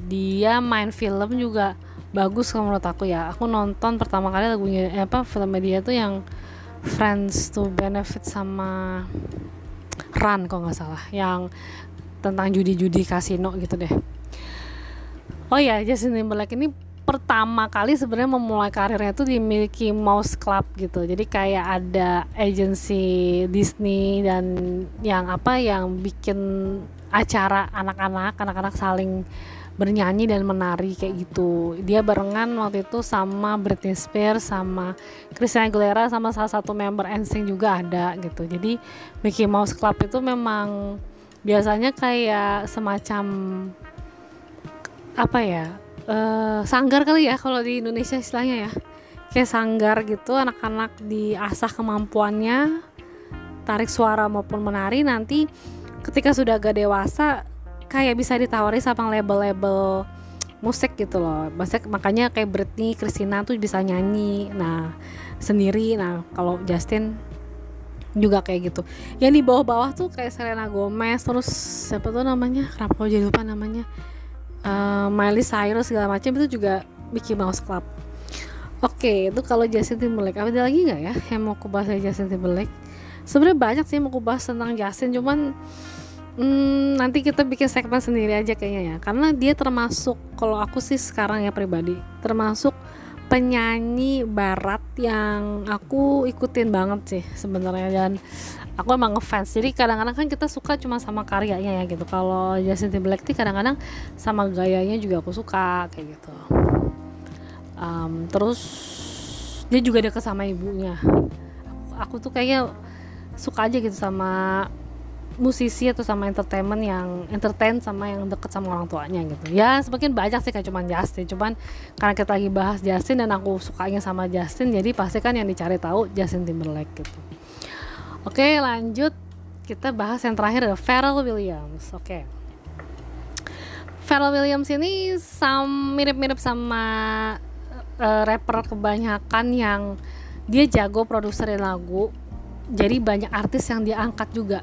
[0.10, 1.78] dia main film juga
[2.10, 3.30] bagus kalau menurut aku ya.
[3.30, 6.26] Aku nonton pertama kali lagunya eh, apa film dia tuh yang
[6.80, 9.04] Friends to Benefit sama
[10.16, 11.04] Run kok nggak salah.
[11.14, 11.54] Yang
[12.20, 13.94] tentang judi-judi kasino gitu deh.
[15.50, 20.62] Oh ya Justin Timberlake ini pertama kali sebenarnya memulai karirnya itu di Mickey Mouse Club
[20.78, 21.10] gitu.
[21.10, 24.46] Jadi kayak ada agensi Disney dan
[25.02, 26.38] yang apa yang bikin
[27.10, 29.26] acara anak-anak anak-anak saling
[29.74, 31.82] bernyanyi dan menari kayak gitu.
[31.82, 34.94] Dia barengan waktu itu sama Britney Spears sama
[35.34, 38.46] Christina Aguilera sama salah satu member NSYNC juga ada gitu.
[38.46, 38.78] Jadi
[39.26, 41.02] Mickey Mouse Club itu memang
[41.42, 43.24] biasanya kayak semacam
[45.18, 45.66] apa ya
[46.10, 48.72] uh, sanggar kali ya kalau di Indonesia istilahnya ya.
[49.30, 52.82] Kayak sanggar gitu anak-anak diasah kemampuannya
[53.62, 55.46] tarik suara maupun menari nanti
[56.02, 57.46] ketika sudah agak dewasa
[57.86, 60.10] kayak bisa ditawari sama label-label
[60.66, 61.54] musik gitu loh.
[61.54, 64.98] Maksudnya, makanya kayak Britney, Christina tuh bisa nyanyi nah
[65.38, 65.94] sendiri.
[65.94, 67.14] Nah kalau Justin
[68.18, 68.82] juga kayak gitu.
[69.22, 71.46] Yang di bawah-bawah tuh kayak Selena Gomez terus
[71.86, 72.66] siapa tuh namanya?
[72.74, 73.86] Kenapa jadi lupa namanya
[74.64, 77.82] uh, Miley Cyrus segala macam itu juga Mickey Mouse Club
[78.80, 80.40] Oke, okay, itu kalau Justin Timberlake.
[80.40, 82.72] Ada lagi nggak ya yang mau kubahas dari Justin Timberlake?
[83.28, 85.52] Sebenarnya banyak sih mau kubahas tentang Justin, cuman
[86.40, 88.96] hmm, nanti kita bikin segmen sendiri aja kayaknya ya.
[89.04, 92.72] Karena dia termasuk, kalau aku sih sekarang ya pribadi, termasuk
[93.28, 98.12] penyanyi barat yang aku ikutin banget sih sebenarnya dan
[98.80, 99.52] aku emang ngefans.
[99.60, 102.08] Jadi kadang-kadang kan kita suka cuma sama karyanya ya gitu.
[102.08, 103.76] Kalau Justin Timberlake sih kadang-kadang
[104.16, 106.34] sama gayanya juga aku suka kayak gitu.
[107.76, 108.60] Um, terus
[109.68, 110.96] dia juga deket sama ibunya.
[111.68, 112.72] Aku, aku tuh kayaknya
[113.36, 114.66] suka aja gitu sama
[115.40, 119.56] musisi atau sama entertainment yang entertain sama yang deket sama orang tuanya gitu.
[119.56, 121.28] Ya semakin banyak sih kayak cuman Justin.
[121.28, 121.52] Cuman
[122.00, 125.76] karena kita lagi bahas Justin dan aku sukanya sama Justin jadi pasti kan yang dicari
[125.76, 127.39] tahu Justin Timberlake gitu
[128.28, 129.16] Oke lanjut
[129.64, 131.94] kita bahas yang terakhir adalah Pharrell Williams.
[131.94, 132.26] Oke.
[134.04, 135.14] Pharrell Williams ini
[135.94, 136.84] mirip-mirip sama
[138.02, 139.82] uh, rapper kebanyakan yang
[140.50, 142.10] dia jago produserin lagu.
[142.74, 144.60] Jadi banyak artis yang dia angkat juga.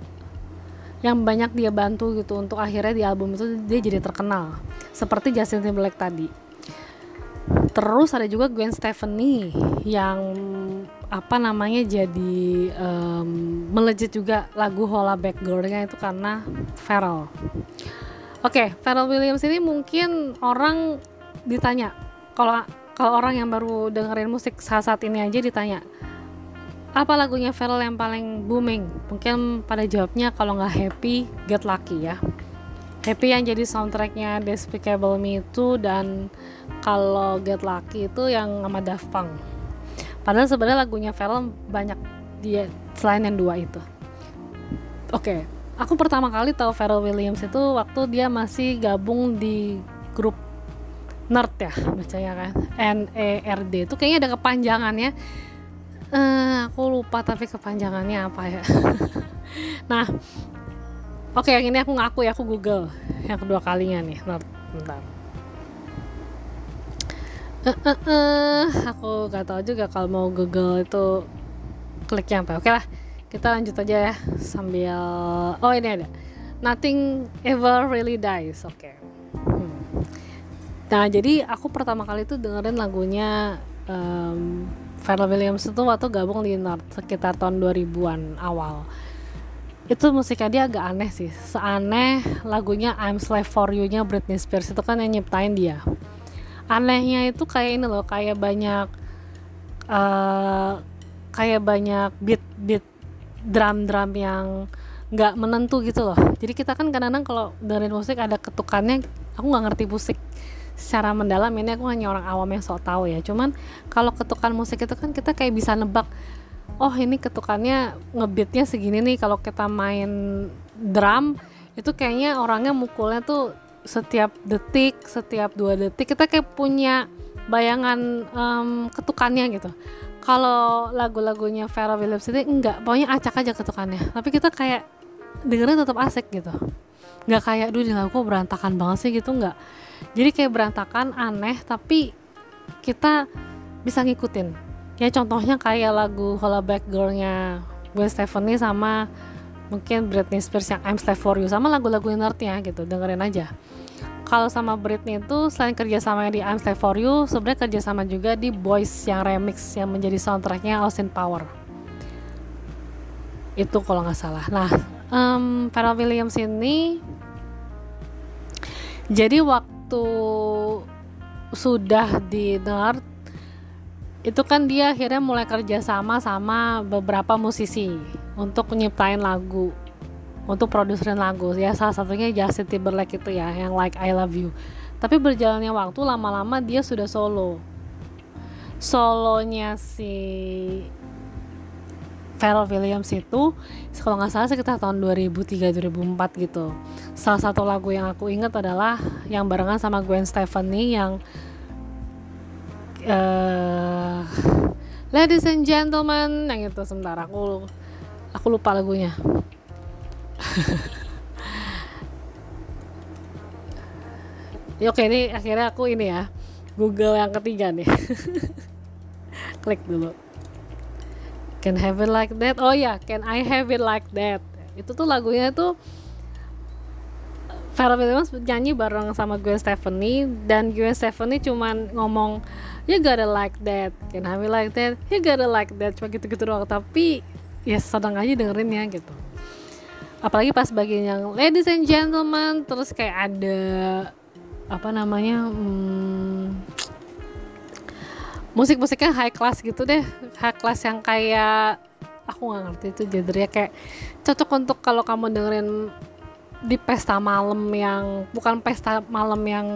[1.07, 4.59] Yang banyak dia bantu gitu untuk akhirnya di album itu dia jadi terkenal.
[4.91, 6.27] Seperti Justin Timberlake tadi.
[7.71, 9.55] Terus ada juga Gwen Stefani
[9.87, 10.19] yang
[11.07, 13.29] apa namanya jadi um,
[13.71, 16.43] melejit juga lagu Hola Back Girl-nya itu karena
[16.75, 17.31] Pharrell.
[18.43, 20.99] Oke, okay, Pharrell Williams ini mungkin orang
[21.47, 21.95] ditanya
[22.35, 22.67] kalau
[22.99, 25.85] kalau orang yang baru dengerin musik saat saat ini aja ditanya
[26.97, 28.89] apa lagunya Pharrell yang paling booming?
[29.13, 32.17] Mungkin pada jawabnya kalau nggak Happy, Get Lucky ya.
[33.05, 36.33] Happy yang jadi soundtracknya Despicable Me itu dan
[36.81, 39.56] kalau Get Lucky itu yang sama Daft Punk
[40.27, 41.95] padahal sebenarnya lagunya Pharrell banyak
[42.43, 42.67] dia
[42.99, 43.79] selain yang dua itu.
[45.15, 45.41] Oke okay.
[45.79, 49.79] aku pertama kali tahu Pharrell Williams itu waktu dia masih gabung di
[50.19, 50.35] grup
[51.31, 52.51] nerd ya bacanya kan?
[52.75, 53.87] N E R D.
[53.87, 55.11] Itu kayaknya ada kepanjangannya.
[56.07, 58.63] Uh, aku lupa tapi kepanjangannya apa ya?
[59.87, 60.03] Nah
[61.39, 62.91] oke okay, yang ini aku ngaku ya aku google
[63.31, 64.47] yang kedua kalinya nih nerd.
[64.75, 64.99] Bentar
[67.67, 71.27] uh, uh, aku gak tahu juga kalau mau Google itu
[72.07, 72.63] kliknya apa.
[72.63, 72.85] Oke lah
[73.27, 74.99] kita lanjut aja ya sambil
[75.59, 76.07] oh ini ada.
[76.63, 78.63] Nothing ever really dies.
[78.65, 78.95] Oke.
[78.95, 78.95] Okay.
[79.51, 80.07] hmm.
[80.87, 83.59] nah jadi aku pertama kali itu dengerin lagunya
[83.91, 84.71] um,
[85.03, 88.87] Pharrell Williams itu waktu gabung di North sekitar tahun 2000-an awal.
[89.87, 91.31] Itu musiknya dia agak aneh sih.
[91.31, 95.83] Seaneh lagunya I'm Slave For You nya Britney Spears itu kan yang nyiptain dia
[96.67, 98.87] anehnya itu kayak ini loh kayak banyak
[99.87, 100.83] uh,
[101.31, 102.85] kayak banyak beat beat
[103.47, 104.67] drum drum yang
[105.15, 106.19] nggak menentu gitu loh.
[106.43, 109.07] Jadi kita kan kadang-kadang kalau dengerin musik ada ketukannya
[109.39, 110.19] aku nggak ngerti musik
[110.75, 111.55] secara mendalam.
[111.55, 113.23] Ini aku hanya orang awam yang sok tahu ya.
[113.23, 113.55] Cuman
[113.87, 116.11] kalau ketukan musik itu kan kita kayak bisa nebak
[116.83, 119.17] oh ini ketukannya ngebeatnya segini nih.
[119.23, 121.39] Kalau kita main drum
[121.79, 123.55] itu kayaknya orangnya mukulnya tuh
[123.87, 127.07] setiap detik setiap dua detik kita kayak punya
[127.47, 129.71] bayangan um, ketukannya gitu.
[130.21, 134.03] Kalau lagu-lagunya Vera Williams ini enggak pokoknya acak aja ketukannya.
[134.11, 134.83] Tapi kita kayak
[135.47, 136.51] dengernya tetap asik gitu.
[137.31, 139.55] Nggak kayak dulu di lagu berantakan banget sih gitu nggak.
[140.19, 142.11] Jadi kayak berantakan aneh tapi
[142.83, 143.31] kita
[143.87, 144.51] bisa ngikutin.
[144.99, 147.63] Ya contohnya kayak lagu Hollaback Girl-nya
[147.95, 149.07] Gwen Stefani sama
[149.71, 153.51] mungkin Britney Spears yang I'm Slave For You sama lagu-lagu nerdnya gitu dengerin aja
[154.27, 158.03] kalau sama Britney itu selain kerja sama di I'm Slave For You sebenarnya kerja sama
[158.03, 161.47] juga di Boys yang remix yang menjadi soundtracknya Austin Power.
[163.55, 164.45] Itu kalau nggak salah.
[164.51, 164.69] Nah
[165.15, 166.99] um, Pharrell Williams ini
[169.07, 170.05] jadi waktu
[171.55, 173.01] sudah di Nerd
[174.27, 177.95] itu kan dia akhirnya mulai kerja sama sama beberapa musisi
[178.35, 179.71] untuk nyiptain lagu
[180.47, 181.53] untuk produserin lagu.
[181.59, 184.51] Ya salah satunya Justin Timberlake itu ya yang Like I Love You.
[184.97, 187.61] Tapi berjalannya waktu lama-lama dia sudah solo.
[188.81, 190.15] Solonya si
[192.37, 193.57] Pharrell Williams itu
[193.97, 196.73] kalau nggak salah sekitar tahun 2003-2004 gitu.
[197.17, 201.19] Salah satu lagu yang aku ingat adalah yang barengan sama Gwen Stefani yang
[203.09, 204.21] uh,
[205.15, 207.65] Ladies and Gentlemen yang itu sebentar aku
[208.37, 209.17] aku lupa lagunya
[214.83, 216.29] ya oke ini akhirnya aku ini ya
[216.77, 217.89] Google yang ketiga nih.
[219.65, 220.13] Klik dulu.
[221.65, 222.61] Can have it like that?
[222.61, 222.97] Oh ya yeah.
[223.01, 224.45] Can I have it like that?
[224.77, 225.75] Itu tuh lagunya tuh
[227.77, 232.45] Pharrell Williams nyanyi bareng sama Gwen Stefani dan Gwen Stefani cuman ngomong
[232.85, 233.93] you gotta like that.
[234.13, 235.01] Can have me like that?
[235.09, 235.97] You gotta like that.
[235.97, 236.69] Cuma gitu-gitu doang.
[236.69, 237.25] Tapi
[237.67, 239.26] ya sedang aja dengerin ya gitu
[240.25, 243.61] apalagi pas bagian yang ladies and gentlemen terus kayak ada
[244.67, 246.57] apa namanya hmm,
[248.57, 250.03] musik-musiknya high class gitu deh.
[250.41, 251.79] High class yang kayak
[252.27, 253.71] aku nggak ngerti itu genre kayak
[254.27, 255.69] cocok untuk kalau kamu dengerin
[256.67, 259.67] di pesta malam yang bukan pesta malam yang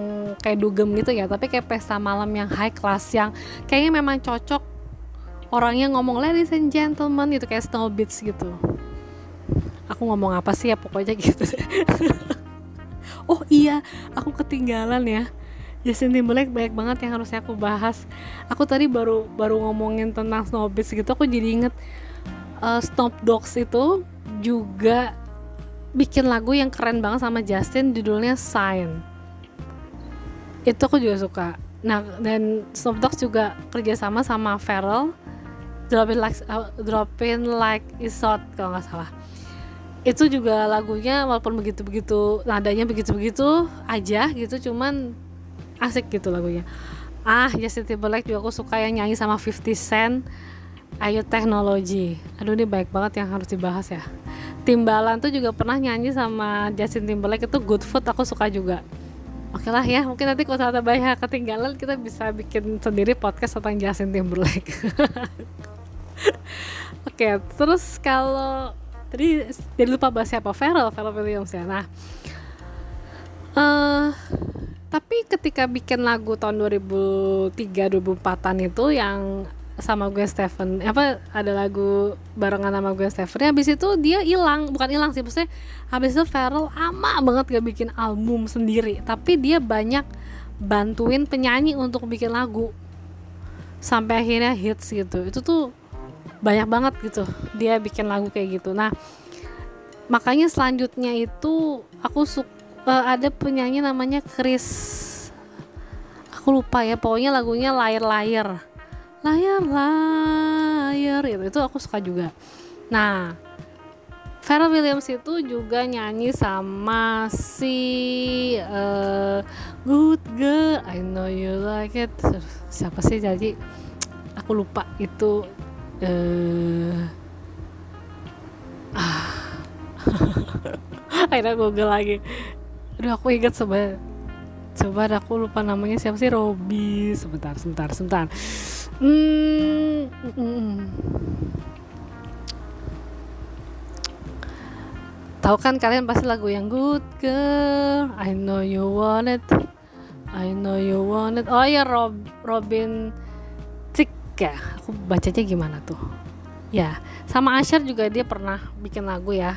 [0.43, 3.31] kayak dugem gitu ya tapi kayak pesta malam yang high class yang
[3.71, 4.65] kayaknya memang cocok
[5.55, 8.57] orangnya ngomong ladies and gentlemen gitu kayak snow beats gitu
[9.91, 11.43] aku ngomong apa sih ya pokoknya gitu.
[13.31, 13.79] Oh iya
[14.19, 15.23] aku ketinggalan ya.
[15.87, 18.03] Justin Timberlake banyak banget yang harusnya aku bahas.
[18.51, 21.75] Aku tadi baru baru ngomongin tentang snow beats gitu aku jadi inget
[22.59, 24.03] uh, Snoop Dogs itu
[24.43, 25.15] juga
[25.95, 28.99] bikin lagu yang keren banget sama Justin judulnya Sign.
[30.67, 31.49] Itu aku juga suka.
[31.87, 35.15] Nah dan Snoop Dogg juga kerjasama sama Pharrell.
[35.91, 36.71] Dropping Like uh,
[37.59, 39.20] Like Is Hot kalau nggak salah
[40.01, 45.13] itu juga lagunya walaupun begitu-begitu nadanya begitu-begitu aja gitu cuman
[45.77, 46.65] asik gitu lagunya.
[47.21, 50.25] Ah Justin Timberlake juga aku suka yang nyanyi sama 50 Cent
[50.97, 52.17] Ayo Teknologi.
[52.41, 54.01] Aduh ini baik banget yang harus dibahas ya.
[54.65, 58.81] Timbalan tuh juga pernah nyanyi sama Justin Timberlake itu Good Food aku suka juga.
[59.51, 63.83] Oke lah ya, mungkin nanti kalau ada banyak ketinggalan kita bisa bikin sendiri podcast tentang
[63.83, 64.71] Justin Timberlake.
[67.11, 68.71] Oke, terus kalau
[69.11, 69.45] tadi
[69.75, 71.67] jadi lupa bahas siapa Pharrell, Pharrell Williams ya.
[71.67, 71.85] Nah,
[73.59, 74.15] uh,
[74.91, 77.55] tapi ketika bikin lagu tahun 2003
[77.99, 79.47] 2004an itu yang
[79.81, 84.71] sama gue Stephen apa ada lagu barengan sama gue Stephen habis itu dia hilang.
[84.71, 85.49] Bukan hilang sih maksudnya
[85.89, 89.01] habis itu Pharrell ama banget gak bikin album sendiri.
[89.03, 90.05] Tapi dia banyak
[90.61, 92.71] bantuin penyanyi untuk bikin lagu.
[93.81, 95.25] Sampai akhirnya hits gitu.
[95.25, 95.73] Itu tuh
[96.41, 97.25] banyak banget gitu
[97.57, 98.73] dia bikin lagu kayak gitu.
[98.73, 98.93] Nah
[100.11, 102.49] makanya selanjutnya itu aku suka
[102.85, 104.99] uh, eh, ada penyanyi namanya Chris
[106.41, 108.49] aku lupa ya pokoknya lagunya layar layar
[109.21, 112.33] layar layar itu itu aku suka juga.
[112.89, 113.37] Nah
[114.41, 119.45] Pharrell Williams itu juga nyanyi sama si uh,
[119.85, 122.17] Good Girl I Know You Like It.
[122.73, 123.53] Siapa sih jadi?
[124.41, 125.45] Aku lupa itu
[126.05, 126.99] uh,
[131.33, 132.21] akhirnya google lagi.
[133.01, 133.97] Aduh aku ingat coba
[134.77, 137.13] coba aku lupa namanya siapa sih Robi.
[137.17, 138.27] Sebentar sebentar sebentar.
[139.01, 140.79] Hmm, hmm, hmm.
[145.41, 148.13] tahu kan kalian pasti lagu yang good girl.
[148.15, 149.43] I know you want it.
[150.31, 151.51] I know you want it.
[151.51, 152.15] Oh ya Rob
[152.47, 153.11] Robin
[154.41, 156.01] ya aku bacanya gimana tuh?
[156.73, 156.97] Ya
[157.29, 159.55] sama Asher juga dia pernah bikin lagu ya.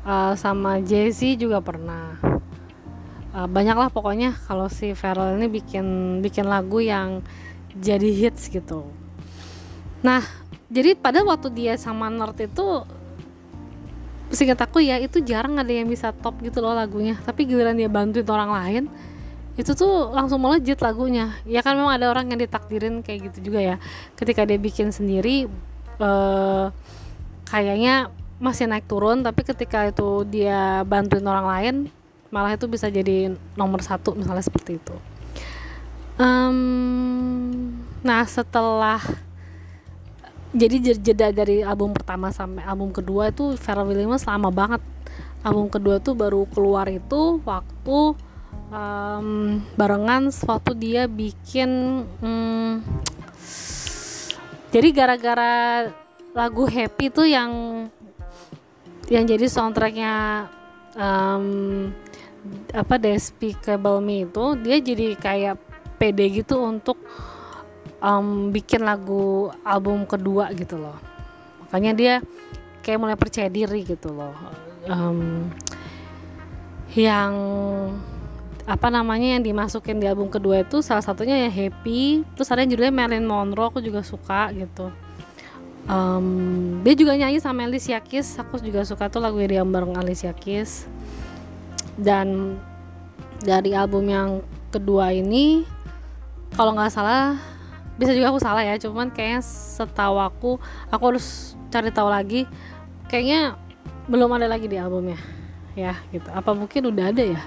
[0.00, 2.16] Uh, sama Jesse juga pernah.
[3.30, 7.20] Uh, banyak lah pokoknya kalau si Pharrell ini bikin bikin lagu yang
[7.76, 8.88] jadi hits gitu.
[10.00, 10.24] Nah
[10.72, 12.66] jadi pada waktu dia sama Nerd itu
[14.30, 17.20] singkat aku ya itu jarang ada yang bisa top gitu loh lagunya.
[17.20, 18.84] Tapi giliran dia bantuin orang lain
[19.60, 21.36] itu tuh langsung melejit lagunya.
[21.44, 23.76] Ya kan memang ada orang yang ditakdirin kayak gitu juga ya.
[24.16, 25.52] Ketika dia bikin sendiri
[26.00, 26.72] uh,
[27.52, 28.08] kayaknya
[28.40, 31.76] masih naik turun tapi ketika itu dia bantuin orang lain
[32.32, 34.96] malah itu bisa jadi nomor satu misalnya seperti itu.
[36.16, 39.02] Um, nah setelah
[40.56, 44.82] jadi jeda dari album pertama sampai album kedua itu Pharrell Williams lama banget.
[45.44, 47.98] Album kedua tuh baru keluar itu waktu
[48.70, 52.80] um, barengan waktu dia bikin um,
[54.70, 55.54] jadi gara-gara
[56.30, 57.50] lagu Happy tuh yang
[59.10, 60.46] yang jadi soundtracknya
[60.94, 61.46] um,
[62.70, 65.58] apa Despicable Me itu dia jadi kayak
[65.98, 66.96] pede gitu untuk
[68.00, 70.96] um, bikin lagu album kedua gitu loh.
[71.66, 72.14] Makanya dia
[72.80, 74.32] kayak mulai percaya diri gitu loh.
[74.88, 75.50] Um,
[76.94, 77.34] yang
[78.70, 82.70] apa namanya yang dimasukin di album kedua itu salah satunya ya Happy terus ada yang
[82.70, 84.94] judulnya Marilyn Monroe aku juga suka gitu.
[85.90, 90.30] Um, dia juga nyanyi sama Alicia Keys aku juga suka tuh lagu dia bareng Alicia
[90.30, 90.86] Keys.
[91.98, 92.54] Dan
[93.42, 94.38] dari album yang
[94.70, 95.66] kedua ini
[96.54, 97.42] kalau nggak salah
[97.98, 100.62] bisa juga aku salah ya cuman kayaknya setahu aku
[100.94, 102.46] aku harus cari tahu lagi
[103.10, 103.58] kayaknya
[104.06, 105.18] belum ada lagi di albumnya
[105.74, 106.30] ya gitu.
[106.30, 107.42] Apa mungkin udah ada ya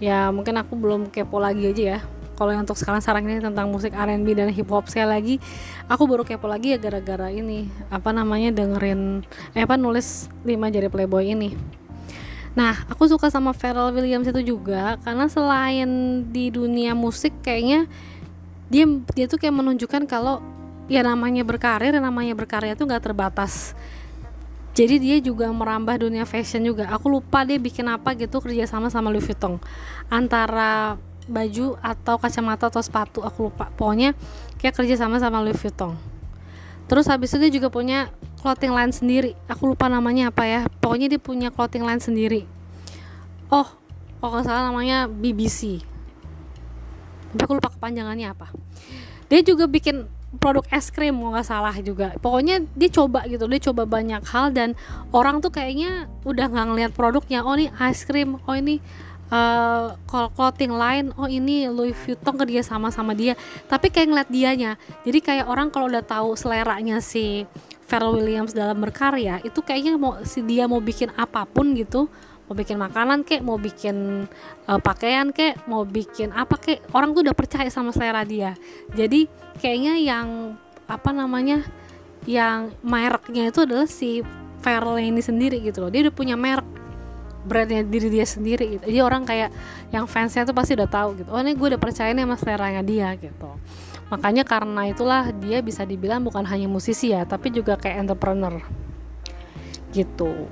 [0.00, 2.00] ya mungkin aku belum kepo lagi aja ya.
[2.40, 5.34] Kalau yang untuk sekarang sekarang ini tentang musik R&B dan hip hop sekali lagi
[5.92, 7.68] aku baru kepo lagi ya gara-gara ini.
[7.92, 9.22] Apa namanya dengerin
[9.52, 11.52] eh apa nulis 5 jari playboy ini.
[12.56, 17.86] Nah aku suka sama Pharrell Williams itu juga karena selain di dunia musik kayaknya
[18.72, 20.40] dia dia tuh kayak menunjukkan kalau
[20.90, 23.78] ya namanya berkarir namanya berkarya tuh nggak terbatas
[24.70, 26.86] jadi dia juga merambah dunia fashion juga.
[26.94, 29.58] Aku lupa dia bikin apa gitu kerja sama Louis Vuitton.
[30.06, 30.96] Antara
[31.30, 33.70] baju atau kacamata atau sepatu aku lupa.
[33.74, 34.14] Pokoknya
[34.62, 35.98] kayak kerja sama sama Louis Vuitton.
[36.86, 38.10] Terus habis itu dia juga punya
[38.42, 39.30] clothing line sendiri.
[39.46, 40.60] Aku lupa namanya apa ya.
[40.82, 42.46] Pokoknya dia punya clothing line sendiri.
[43.50, 43.66] Oh
[44.22, 45.90] kalau nggak salah namanya BBC
[47.30, 48.50] tapi aku lupa kepanjangannya apa.
[49.30, 52.14] Dia juga bikin produk es krim mau nggak salah juga.
[52.22, 54.78] Pokoknya dia coba gitu dia coba banyak hal dan
[55.10, 57.42] orang tuh kayaknya udah nggak ngeliat produknya.
[57.42, 58.78] Oh ini es krim oh ini
[59.34, 63.34] uh, clothing line oh ini Louis Vuitton kerja sama sama dia.
[63.66, 64.72] Tapi kayak ngeliat dianya.
[65.02, 67.42] Jadi kayak orang kalau udah tahu seleranya si
[67.90, 72.06] Pharrell Williams dalam berkarya itu kayaknya mau si dia mau bikin apa pun gitu
[72.50, 74.26] mau bikin makanan kek mau bikin
[74.66, 78.58] uh, pakaian kek mau bikin apa kek orang tuh udah percaya sama selera dia.
[78.90, 79.30] Jadi
[79.62, 80.58] kayaknya yang
[80.90, 81.62] apa namanya
[82.26, 84.26] yang mereknya itu adalah si
[84.66, 85.94] Pharrell ini sendiri gitu loh.
[85.94, 86.66] Dia udah punya merek
[87.46, 88.84] brandnya diri dia sendiri gitu.
[88.84, 89.48] jadi orang kayak
[89.88, 91.30] yang fansnya tuh pasti udah tahu gitu.
[91.30, 93.56] Oh ini gue udah percaya nih sama seleranya dia gitu.
[94.10, 98.58] Makanya karena itulah dia bisa dibilang bukan hanya musisi ya tapi juga kayak entrepreneur
[99.94, 100.50] gitu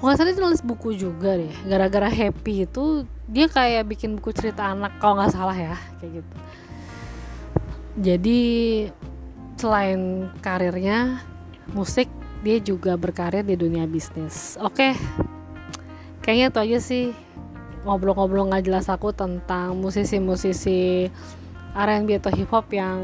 [0.00, 1.52] nggak salah dia nulis buku juga deh.
[1.68, 6.34] Gara-gara happy itu dia kayak bikin buku cerita anak kalau nggak salah ya kayak gitu.
[8.00, 8.40] Jadi
[9.60, 11.20] selain karirnya
[11.76, 12.08] musik
[12.40, 14.56] dia juga berkarir di dunia bisnis.
[14.56, 14.96] Oke
[16.24, 17.04] kayaknya itu aja sih.
[17.84, 21.08] Ngobrol-ngobrol nggak jelas aku tentang musisi-musisi
[21.72, 23.00] R&B atau hip hop yang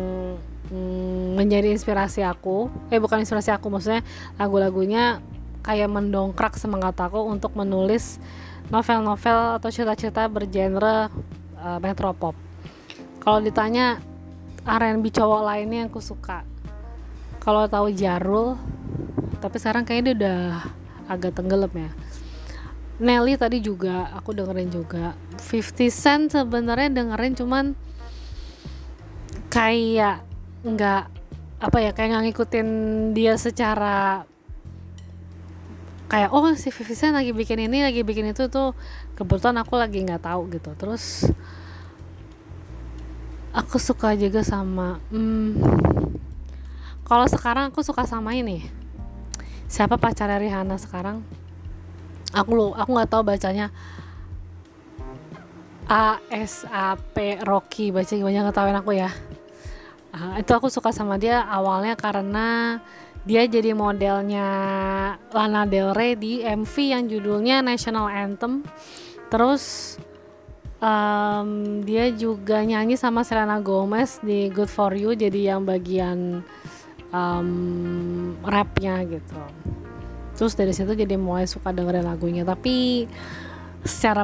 [0.69, 2.69] mm, menjadi inspirasi aku.
[2.93, 4.05] Eh bukan inspirasi aku maksudnya
[4.37, 5.21] lagu-lagunya
[5.67, 8.23] kayak mendongkrak semangat aku untuk menulis
[8.71, 11.11] novel-novel atau cerita-cerita bergenre
[11.59, 12.39] uh, metropop.
[13.19, 13.99] Kalau ditanya
[14.62, 16.47] R&B cowok lainnya yang aku suka,
[17.43, 18.55] kalau tahu Jarul,
[19.43, 20.43] tapi sekarang kayaknya dia udah
[21.11, 21.91] agak tenggelam ya.
[22.97, 25.14] Nelly tadi juga aku dengerin juga.
[25.39, 27.64] 50 Cent sebenarnya dengerin cuman
[29.53, 30.25] kayak
[30.67, 31.03] nggak
[31.57, 32.69] apa ya kayak nggak ngikutin
[33.14, 34.27] dia secara
[36.07, 38.79] kayak oh si Vincent lagi bikin ini lagi bikin itu tuh
[39.19, 40.71] kebetulan aku lagi nggak tahu gitu.
[40.79, 41.27] Terus
[43.57, 45.57] aku suka juga sama hmm,
[47.07, 48.67] kalau sekarang aku suka sama ini.
[49.67, 51.27] Siapa pacar Rihanna sekarang?
[52.31, 53.75] Aku lo aku nggak tahu bacanya.
[55.87, 59.11] A S A P Rocky baca gimana ngetawain aku ya
[60.41, 62.81] itu aku suka sama dia awalnya karena
[63.27, 64.49] dia jadi modelnya
[65.35, 68.62] Lana Del Rey di MV yang judulnya National Anthem.
[69.27, 69.97] Terus
[70.79, 76.47] um, dia juga nyanyi sama Selena Gomez di Good For You jadi yang bagian
[77.11, 79.41] um, rapnya gitu.
[80.39, 82.47] Terus dari situ jadi mulai suka dengerin lagunya.
[82.47, 83.11] Tapi
[83.83, 84.23] secara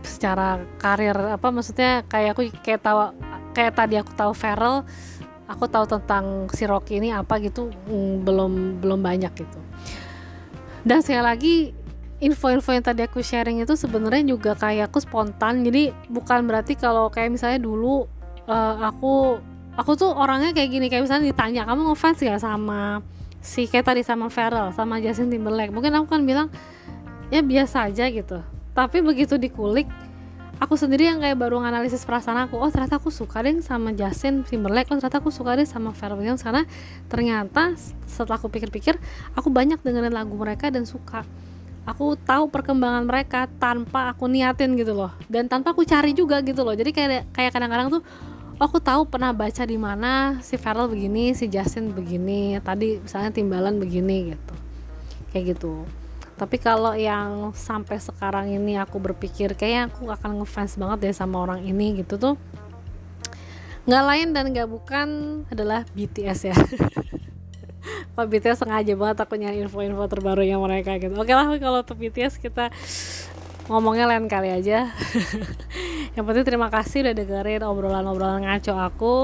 [0.00, 3.12] secara karir apa maksudnya kayak aku kayak tahu
[3.52, 4.88] kayak tadi aku tahu Feral
[5.48, 8.52] aku tahu tentang si Rocky ini apa gitu mm, belum
[8.84, 9.58] belum banyak gitu.
[10.84, 11.54] Dan sekali lagi
[12.20, 15.64] info-info yang tadi aku sharing itu sebenarnya juga kayak aku spontan.
[15.64, 18.04] Jadi bukan berarti kalau kayak misalnya dulu
[18.46, 19.40] uh, aku
[19.74, 20.86] aku tuh orangnya kayak gini.
[20.92, 23.00] Kayak misalnya ditanya kamu ngefans ya sama
[23.40, 25.72] si kayak tadi sama Feral sama Justin Timberlake?
[25.72, 26.52] Mungkin aku kan bilang
[27.32, 28.44] ya biasa aja gitu.
[28.76, 29.88] Tapi begitu dikulik
[30.58, 34.42] aku sendiri yang kayak baru nganalisis perasaan aku oh ternyata aku suka deh sama Justin
[34.42, 36.42] Timberlake oh ternyata aku suka deh sama Pharrell Williams.
[36.42, 36.66] Karena
[37.06, 38.98] ternyata setelah aku pikir-pikir
[39.38, 41.22] aku banyak dengerin lagu mereka dan suka.
[41.88, 46.60] Aku tahu perkembangan mereka tanpa aku niatin gitu loh dan tanpa aku cari juga gitu
[46.66, 46.74] loh.
[46.76, 48.02] Jadi kayak kayak kadang-kadang tuh
[48.60, 53.78] aku tahu pernah baca di mana si Pharrell begini si Justin begini tadi misalnya Timbalan
[53.78, 54.54] begini gitu.
[55.32, 55.86] Kayak gitu
[56.38, 61.42] tapi kalau yang sampai sekarang ini aku berpikir kayaknya aku akan ngefans banget deh sama
[61.42, 62.34] orang ini gitu tuh.
[63.90, 65.08] Nggak lain dan nggak bukan
[65.50, 66.56] adalah BTS ya.
[68.14, 71.18] Pak BTS sengaja banget aku nyari info-info terbarunya mereka gitu.
[71.18, 72.70] Oke lah kalau untuk BTS kita
[73.68, 74.88] ngomongnya lain kali aja
[76.18, 79.16] yang penting terima kasih udah dengerin obrolan-obrolan ngaco aku.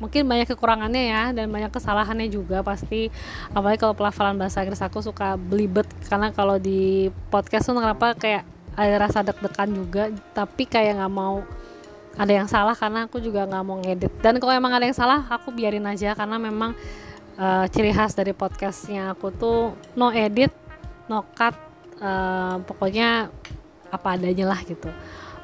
[0.00, 3.12] Mungkin banyak kekurangannya ya dan banyak kesalahannya juga pasti.
[3.52, 8.48] Apalagi kalau pelafalan bahasa Inggris aku suka belibet karena kalau di podcast tuh kenapa kayak
[8.80, 11.44] ada rasa deg-degan juga tapi kayak nggak mau
[12.16, 14.12] ada yang salah karena aku juga nggak mau ngedit.
[14.24, 16.72] Dan kalau emang ada yang salah aku biarin aja karena memang
[17.36, 20.56] uh, ciri khas dari podcastnya aku tuh no edit
[21.12, 21.52] no cut
[22.00, 23.28] uh, pokoknya
[23.92, 24.88] apa adanya lah gitu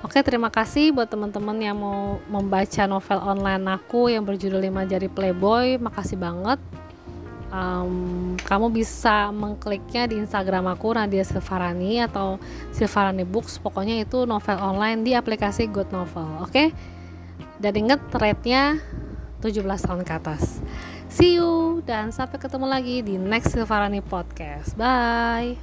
[0.04, 5.08] Oke, terima kasih buat teman-teman yang mau membaca novel online aku yang berjudul 5 Jari
[5.08, 5.80] Playboy.
[5.80, 6.60] Makasih banget.
[7.48, 12.36] Um, kamu bisa mengkliknya di Instagram aku Nadia Silvarani atau
[12.76, 13.56] Silvarani Books.
[13.56, 16.44] Pokoknya itu novel online di aplikasi Good Novel.
[16.44, 16.76] Oke?
[17.56, 18.84] Dan inget rate-nya
[19.40, 20.60] 17 tahun ke atas.
[21.08, 24.76] See you dan sampai ketemu lagi di next Silvarani podcast.
[24.76, 25.56] Bye.